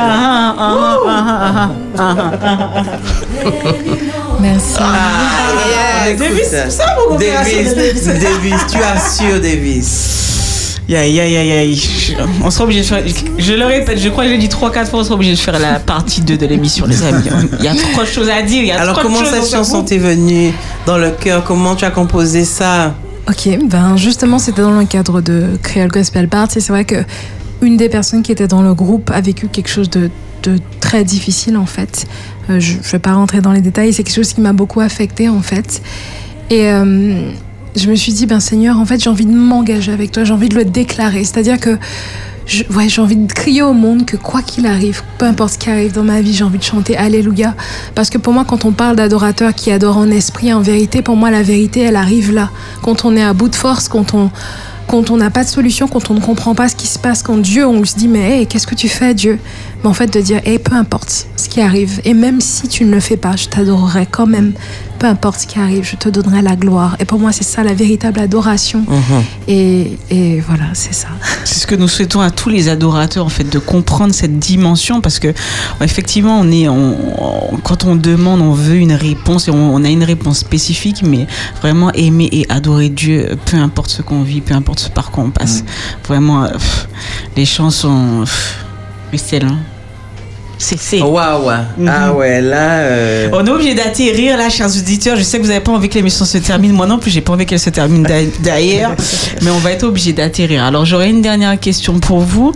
[4.42, 4.76] Merci.
[4.80, 6.16] Ah, yeah.
[6.18, 8.62] Davis, c'est ça, mon Davis, de Davis.
[8.72, 10.80] Tu assures, Davis.
[10.90, 11.82] Aïe, aïe, aïe, aïe.
[12.44, 13.04] On sera obligé de faire.
[13.38, 15.58] Je le répète, je crois que j'ai dit 3-4 fois, on sera obligé de faire
[15.60, 17.24] la partie 2 de l'émission, les amis.
[17.60, 18.62] Il y a trop de choses à dire.
[18.62, 20.54] Il y a Alors, trop de comment choses cette chanson t'est venue
[20.86, 21.44] dans le cœur?
[21.44, 22.94] Comment tu as composé ça?
[23.28, 26.62] Ok, ben justement, c'était dans le cadre de Creole Gospel Party.
[26.62, 27.04] C'est vrai que
[27.62, 30.12] une des personnes qui était dans le groupe a vécu quelque chose de,
[30.44, 32.06] de très difficile en fait.
[32.50, 34.80] Euh, je ne vais pas rentrer dans les détails, c'est quelque chose qui m'a beaucoup
[34.80, 35.82] affectée en fait.
[36.50, 37.32] Et euh,
[37.76, 40.34] je me suis dit, ben Seigneur, en fait, j'ai envie de m'engager avec toi, j'ai
[40.34, 41.24] envie de le déclarer.
[41.24, 41.78] C'est-à-dire que
[42.46, 45.58] je- ouais, j'ai envie de crier au monde que quoi qu'il arrive, peu importe ce
[45.58, 47.56] qui arrive dans ma vie, j'ai envie de chanter Alléluia.
[47.96, 51.16] Parce que pour moi, quand on parle d'adorateurs qui adorent en esprit, en vérité, pour
[51.16, 52.50] moi, la vérité, elle arrive là.
[52.82, 54.30] Quand on est à bout de force, quand on,
[54.88, 57.24] quand on n'a pas de solution, quand on ne comprend pas ce qui se passe,
[57.24, 59.40] quand Dieu, on se dit mais hey, qu'est-ce que tu fais Dieu?
[59.86, 62.86] Mais en fait de dire hey, peu importe ce qui arrive, et même si tu
[62.86, 64.54] ne le fais pas, je t'adorerai quand même.
[64.98, 66.96] Peu importe ce qui arrive, je te donnerai la gloire.
[67.00, 68.84] Et pour moi, c'est ça la véritable adoration.
[69.48, 71.10] Et, et voilà, c'est ça.
[71.44, 75.02] C'est ce que nous souhaitons à tous les adorateurs, en fait, de comprendre cette dimension,
[75.02, 75.28] parce que
[75.82, 79.84] effectivement, on est, on- on- quand on demande, on veut une réponse et on, on
[79.84, 81.28] a une réponse spécifique, mais
[81.62, 85.26] vraiment aimer et adorer Dieu, peu importe ce qu'on vit, peu importe ce par quoi
[85.26, 85.64] on passe.
[86.08, 86.88] Vraiment, euh, pff,
[87.38, 88.66] les chansons, pff,
[89.10, 89.58] Christelle, hein.
[89.60, 89.75] c'est
[90.58, 91.02] c'est.
[91.02, 91.50] Waouh.
[91.88, 92.80] Ah ouais, là.
[92.80, 95.16] euh, On est obligé d'atterrir là, chers auditeurs.
[95.18, 96.72] Je sais que vous n'avez pas envie que l'émission se termine.
[96.72, 98.92] Moi non plus, j'ai pas envie qu'elle se termine d'a- d'ailleurs.
[99.42, 100.64] Mais on va être obligé d'atterrir.
[100.64, 102.54] Alors, j'aurais une dernière question pour vous.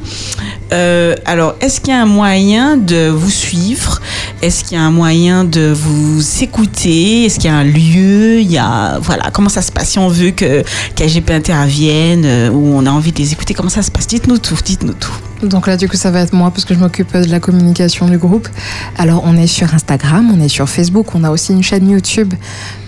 [0.71, 3.99] Euh, alors, est-ce qu'il y a un moyen de vous suivre?
[4.41, 7.25] Est-ce qu'il y a un moyen de vous écouter?
[7.25, 8.39] Est-ce qu'il y a un lieu?
[8.39, 9.89] Il y a voilà comment ça se passe?
[9.89, 10.63] Si on veut que
[10.95, 14.05] KGP intervienne euh, ou on a envie de les écouter Comment ça se passe?
[14.07, 14.57] Dites-nous tout.
[14.63, 15.11] Dites-nous tout.
[15.47, 17.98] Donc là, du coup, ça va être moi parce que je m'occupe de la communication
[18.07, 18.47] du groupe.
[18.97, 22.33] Alors, on est sur Instagram, on est sur Facebook, on a aussi une chaîne YouTube.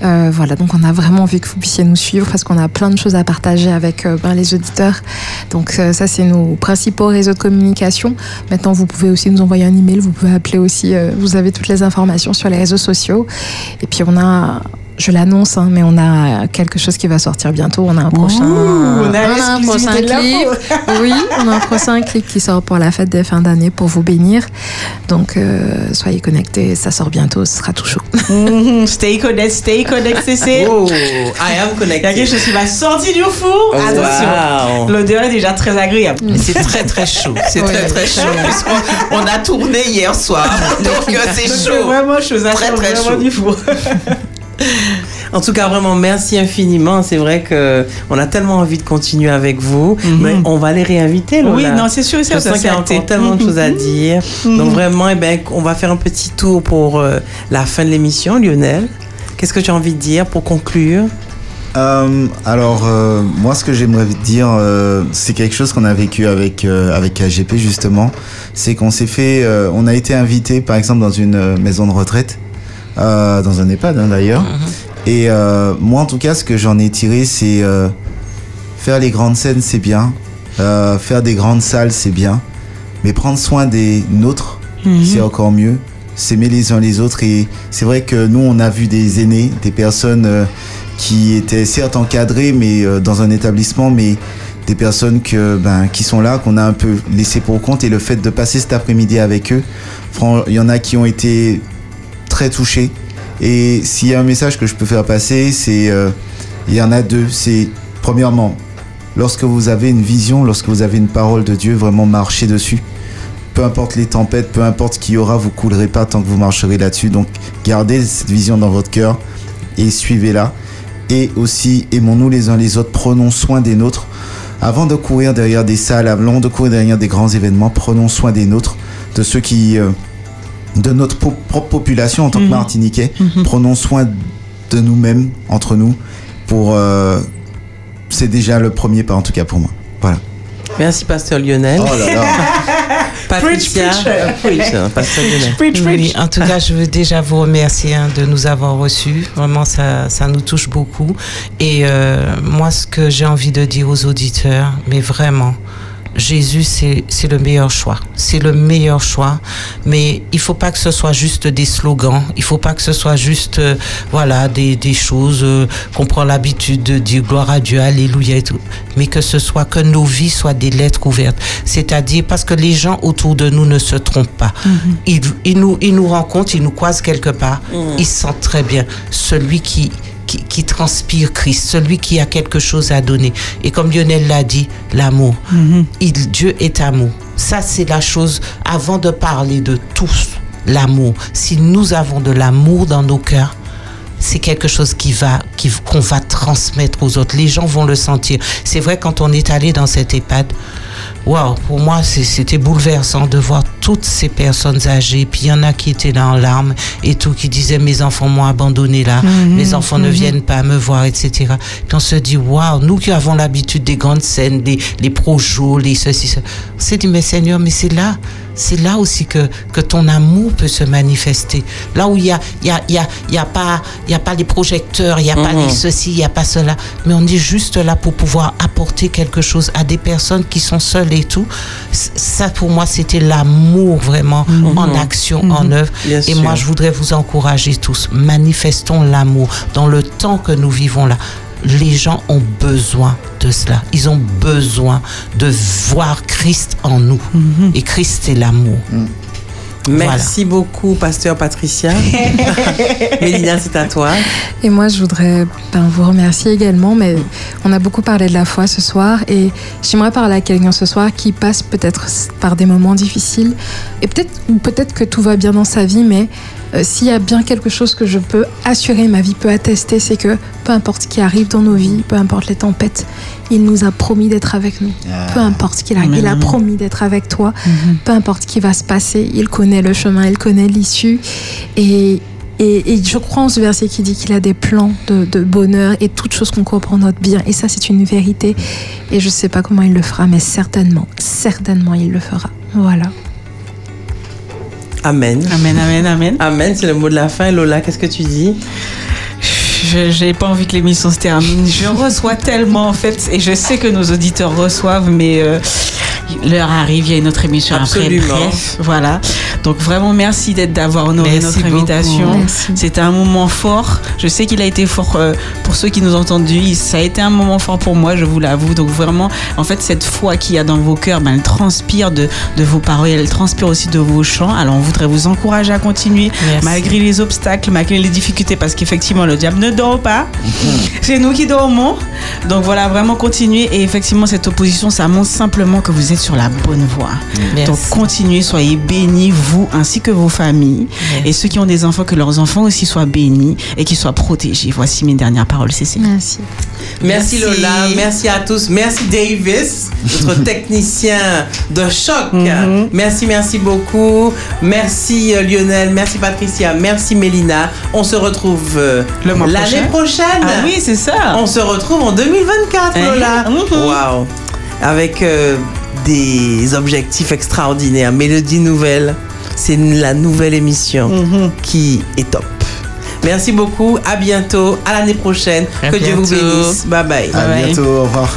[0.04, 2.68] Euh, voilà, donc on a vraiment envie que vous puissiez nous suivre parce qu'on a
[2.68, 5.02] plein de choses à partager avec euh, ben, les auditeurs.
[5.50, 8.16] Donc euh, ça, c'est nos principaux réseaux de communication.
[8.50, 10.94] Maintenant, vous pouvez aussi nous envoyer un email, vous pouvez appeler aussi.
[11.18, 13.28] vous avez toutes les informations sur les réseaux sociaux.
[13.82, 14.62] Et puis on a
[14.98, 17.86] je l'annonce, hein, mais on a quelque chose qui va sortir bientôt.
[17.88, 20.48] On a un prochain, on a un prochain clip.
[21.02, 21.14] Oui,
[21.44, 24.02] on a un prochain clip qui sort pour la fête des fins d'année pour vous
[24.04, 24.46] bénir.
[25.08, 28.02] Donc euh, soyez connectés, ça sort bientôt, ce sera tout chaud.
[28.86, 30.68] Stay connect, stay connect, CC.
[30.70, 31.00] Oh, I am
[31.40, 32.16] Il y a connected.
[32.16, 33.74] quelque chose qui va sortir du four.
[33.74, 34.84] Oh, Attention.
[34.84, 34.90] wow.
[34.90, 36.20] L'odeur est déjà très agréable.
[36.38, 37.34] C'est très très chaud.
[37.50, 37.68] C'est Oui.
[37.68, 38.28] très très chaud.
[38.44, 40.48] puisqu'on- on a tourné hier soir.
[40.84, 41.86] Donc euh, c'est chaud.
[41.88, 42.38] vraiment chaud.
[42.40, 43.16] Ça Très, très vraiment chaud.
[43.18, 43.56] du four.
[45.34, 47.02] En tout cas, vraiment, merci infiniment.
[47.04, 50.84] C'est vrai que on a tellement envie de continuer avec vous, mais on va les
[50.84, 51.42] réinviter.
[51.42, 51.56] Lola.
[51.56, 53.70] Oui, non, c'est sûr certain, sens qu'il y a c'est encore tellement de choses à
[53.88, 54.22] dire.
[54.44, 57.90] Donc vraiment, eh ben, on va faire un petit tour pour euh, la fin de
[57.90, 58.90] l'émission, Lionel.
[59.38, 61.06] Qu'est-ce que tu as envie de dire pour conclure?
[61.78, 66.28] Euh, alors, euh, moi, ce que j'aimerais dire, euh, c'est quelque chose qu'on a vécu
[66.28, 68.12] avec, euh, avec AGP, justement.
[68.54, 69.44] C'est qu'on s'est fait.
[69.46, 72.38] euh, on a été invité, par exemple, dans une maison de retraite,
[73.02, 74.44] euh, dans un EHPAD hein, d'ailleurs.
[75.08, 77.90] Et euh, moi, en tout cas, ce que j'en ai tiré, c'est euh,
[78.78, 80.14] faire les grandes scènes, c'est bien.
[80.58, 82.40] Faire des grandes salles, c'est bien.
[83.04, 84.60] Mais prendre soin des nôtres,
[85.04, 85.78] c'est encore mieux.
[86.16, 87.24] S'aimer les uns les autres.
[87.24, 90.46] Et c'est vrai que nous, on a vu des aînés, des personnes
[90.98, 94.18] qui étaient certes encadrées, mais dans un établissement, mais
[94.68, 97.84] des personnes que, ben, qui sont là, qu'on a un peu laissé pour compte.
[97.84, 99.64] Et le fait de passer cet après-midi avec eux,
[100.46, 101.60] il y en a qui ont été
[102.32, 102.90] très touchés.
[103.42, 106.10] Et s'il y a un message que je peux faire passer, c'est euh,
[106.68, 107.28] il y en a deux.
[107.30, 107.68] C'est
[108.02, 108.56] premièrement,
[109.16, 112.82] lorsque vous avez une vision, lorsque vous avez une parole de Dieu, vraiment marchez dessus.
[113.54, 116.28] Peu importe les tempêtes, peu importe ce qu'il y aura, vous coulerez pas tant que
[116.28, 117.10] vous marcherez là-dessus.
[117.10, 117.28] Donc
[117.66, 119.20] gardez cette vision dans votre cœur
[119.78, 120.54] et suivez-la.
[121.10, 124.08] Et aussi, aimons-nous les uns les autres, prenons soin des nôtres.
[124.62, 128.32] Avant de courir derrière des salles, avant de courir derrière des grands événements, prenons soin
[128.32, 128.78] des nôtres,
[129.16, 129.90] de ceux qui, euh,
[130.76, 133.12] de notre propre population en tant que Martiniquais.
[133.44, 134.08] Prenons soin
[134.72, 135.96] de nous-mêmes, entre nous,
[136.48, 136.74] pour.
[136.76, 137.20] euh,
[138.10, 139.70] c'est déjà le premier pas, en tout cas pour moi.
[140.02, 140.18] Voilà.
[140.80, 141.82] Merci, Pasteur Lionel.
[141.82, 142.24] Oh là là.
[143.30, 143.90] Patricia.
[144.42, 144.74] Preach,
[145.58, 145.82] preach.
[145.86, 149.26] Oui, en tout cas, je veux déjà vous remercier hein, de nous avoir reçus.
[149.36, 151.16] Vraiment, ça, ça nous touche beaucoup.
[151.60, 155.54] Et euh, moi, ce que j'ai envie de dire aux auditeurs, mais vraiment,
[156.16, 158.00] Jésus, c'est le meilleur choix.
[158.16, 159.40] C'est le meilleur choix.
[159.86, 162.22] Mais il faut pas que ce soit juste des slogans.
[162.36, 163.76] Il faut pas que ce soit juste, euh,
[164.12, 168.44] voilà, des, des choses euh, qu'on prend l'habitude de dire gloire à Dieu, alléluia et
[168.44, 168.60] tout.
[168.98, 171.38] Mais que ce soit que nos vies soient des lettres ouvertes.
[171.66, 174.54] C'est-à-dire parce que les gens autour de nous ne se trompent pas.
[175.06, 177.62] Ils, ils nous, ils nous rencontrent, ils nous croisent quelque part.
[177.98, 179.92] Ils sentent très bien celui qui,
[180.32, 183.34] qui, qui transpire Christ, celui qui a quelque chose à donner.
[183.64, 185.36] Et comme Lionel l'a dit, l'amour.
[186.00, 187.10] Il- Dieu est amour.
[187.36, 190.30] Ça, c'est la chose, avant de parler de tous,
[190.66, 191.14] l'amour.
[191.34, 193.56] Si nous avons de l'amour dans nos cœurs,
[194.20, 197.36] c'est quelque chose qui va, qui, qu'on va transmettre aux autres.
[197.36, 198.40] Les gens vont le sentir.
[198.64, 200.46] C'est vrai, quand on est allé dans cet EHPAD,
[201.26, 205.26] waouh, pour moi, c'est- c'était bouleversant de voir toutes ces personnes âgées.
[205.26, 208.02] Puis il y en a qui étaient là en larmes et tout, qui disaient Mes
[208.02, 209.22] enfants m'ont abandonné là,
[209.56, 211.32] mes enfants ne viennent pas me voir, etc.
[211.88, 215.78] Puis on se dit Waouh, nous qui avons l'habitude des grandes scènes, des, les projos,
[215.78, 216.44] les ceci, cela.
[216.76, 218.18] On s'est dit Mais Seigneur, mais c'est là.
[218.62, 221.64] C'est là aussi que, que ton amour peut se manifester.
[221.96, 224.36] Là où il y a, y a, y a, y a pas, y a pas
[224.36, 227.26] les projecteurs, il y a pas les ceci, il y a pas cela, mais on
[227.26, 231.24] est juste là pour pouvoir apporter quelque chose à des personnes qui sont seules et
[231.24, 231.48] tout.
[231.92, 234.46] Ça, pour moi, c'était l'amour vraiment
[234.76, 235.92] en action, en œuvre.
[236.06, 236.42] Bien et sûr.
[236.42, 238.10] moi, je voudrais vous encourager tous.
[238.12, 241.18] Manifestons l'amour dans le temps que nous vivons là.
[241.64, 243.84] Les gens ont besoin de cela.
[243.94, 245.02] Ils ont besoin
[245.38, 245.52] de
[245.90, 247.22] voir Christ en nous.
[247.74, 248.80] Et Christ, c'est l'amour.
[249.90, 251.92] Merci beaucoup, pasteur Patricia.
[253.22, 254.12] Mélina, c'est à toi.
[254.62, 257.16] Et moi, je voudrais ben, vous remercier également, mais
[257.66, 259.50] on a beaucoup parlé de la foi ce soir et
[259.82, 262.06] j'aimerais parler à quelqu'un ce soir qui passe peut-être
[262.40, 263.56] par des moments difficiles
[264.02, 266.30] et peut-être ou peut-être que tout va bien dans sa vie, mais
[266.74, 270.00] euh, s'il y a bien quelque chose que je peux assurer, ma vie peut attester,
[270.00, 273.06] c'est que peu importe ce qui arrive dans nos vies, peu importe les tempêtes,
[273.50, 274.92] il nous a promis d'être avec nous.
[275.34, 277.54] Peu importe ce qu'il arrive, il a promis d'être avec toi.
[278.06, 281.20] Peu importe ce qui va se passer, il connaît le chemin, il connaît l'issue.
[281.76, 282.22] Et,
[282.60, 285.42] et, et je crois en ce verset qui dit qu'il a des plans de, de
[285.44, 287.42] bonheur et toutes choses qu'on comprend notre bien.
[287.46, 288.56] Et ça, c'est une vérité.
[289.12, 292.50] Et je ne sais pas comment il le fera, mais certainement, certainement, il le fera.
[292.74, 293.12] Voilà.
[295.04, 295.48] Amen.
[295.52, 296.36] Amen, amen, amen.
[296.40, 297.52] Amen, c'est le mot de la fin.
[297.52, 298.56] Lola, qu'est-ce que tu dis?
[299.84, 301.66] Je j'ai pas envie que l'émission se termine.
[301.66, 305.60] Je reçois tellement en fait, et je sais que nos auditeurs reçoivent, mais euh,
[306.46, 308.24] l'heure arrive, il y a une autre émission Absolument.
[308.24, 308.46] après.
[308.48, 309.22] Bref, voilà.
[309.64, 311.76] Donc vraiment merci d'être d'avoir honoré Merci notre beaucoup.
[311.78, 312.30] invitation.
[312.76, 314.00] C'était un moment fort.
[314.18, 316.76] Je sais qu'il a été fort euh, pour ceux qui nous ont entendus.
[316.76, 318.74] Ça a été un moment fort pour moi, je vous l'avoue.
[318.74, 322.12] Donc vraiment, en fait, cette foi qu'il y a dans vos cœurs, ben, elle transpire
[322.12, 322.28] de,
[322.58, 324.54] de vos paroles, elle transpire aussi de vos chants.
[324.54, 326.66] Alors on voudrait vous encourager à continuer Merci.
[326.66, 330.28] malgré les obstacles, malgré les difficultés, parce qu'effectivement le diable ne dort pas.
[331.02, 331.96] C'est nous qui dormons.
[332.50, 333.70] Donc voilà, vraiment continuer.
[333.72, 337.10] Et effectivement, cette opposition, ça montre simplement que vous êtes sur la bonne voie.
[337.56, 337.66] Merci.
[337.72, 340.88] Donc continuez, soyez bénis, vous ainsi que vos familles.
[341.14, 341.28] Merci.
[341.30, 344.14] Et ceux qui ont des enfants, que leurs enfants aussi soient bénis et qu'ils soient
[344.14, 344.72] protégés.
[344.74, 346.04] Voici mes dernières paroles, Cécile.
[346.04, 346.40] Merci.
[347.02, 347.40] Merci, Merci.
[347.40, 348.70] Lola, merci à tous.
[348.70, 349.90] Merci Davis,
[350.26, 351.18] notre technicien
[351.72, 352.34] de choc.
[352.34, 352.90] Mhm.
[352.94, 354.34] Merci, merci beaucoup.
[354.62, 357.70] Merci euh, Lionel, merci Patricia, merci Mélina.
[357.94, 360.26] On se retrouve euh, l'année prochaine.
[360.44, 361.36] Ah oui, c'est ça.
[361.38, 363.50] On se retrouve en 2024, Eh, Lola.
[363.50, 363.88] mhm.
[363.88, 364.28] Waouh.
[364.82, 365.58] Avec euh,
[366.06, 368.12] des objectifs extraordinaires.
[368.12, 369.16] Mélodie nouvelle,
[369.56, 371.52] c'est la nouvelle émission Mhm.
[371.62, 372.46] qui est top.
[373.24, 375.66] Merci beaucoup, à bientôt, à l'année prochaine.
[375.84, 376.86] À que Dieu vous bénisse.
[376.88, 377.30] Bye bye.
[377.34, 377.66] À Ouais.
[377.66, 378.30] bientôt, au revoir.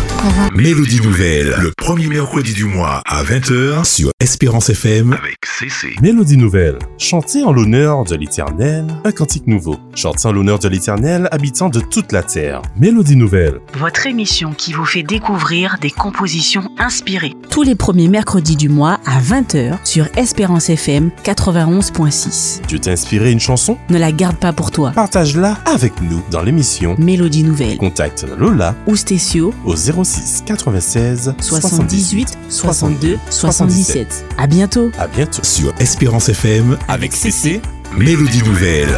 [0.54, 5.94] Mélodie Nouvelle, le premier mercredi du mois à 20h sur Espérance FM avec CC.
[6.02, 6.78] Mélodie nouvelle.
[6.98, 9.76] Chantez en l'honneur de l'Éternel un cantique nouveau.
[9.94, 12.62] Chantez en l'honneur de l'Éternel, habitant de toute la terre.
[12.78, 13.60] Mélodie nouvelle.
[13.78, 17.34] Votre émission qui vous fait découvrir des compositions inspirées.
[17.50, 22.60] tous les premiers mercredis du mois à 20h sur Espérance FM 91.6.
[22.66, 23.76] Dieu t'a inspiré une chanson?
[23.90, 24.90] Ne la garde pas pour toi.
[24.94, 26.96] Partage-la avec nous dans l'émission.
[26.98, 27.78] Mélodie nouvelle.
[27.78, 34.26] Contacte Lola Ou Stécio au 06 96 78 62 77.
[34.36, 34.90] À bientôt.
[34.98, 35.42] À bientôt.
[35.42, 37.62] Sur Espérance FM Avec CC.
[37.96, 38.88] Mélodie Nouvelle.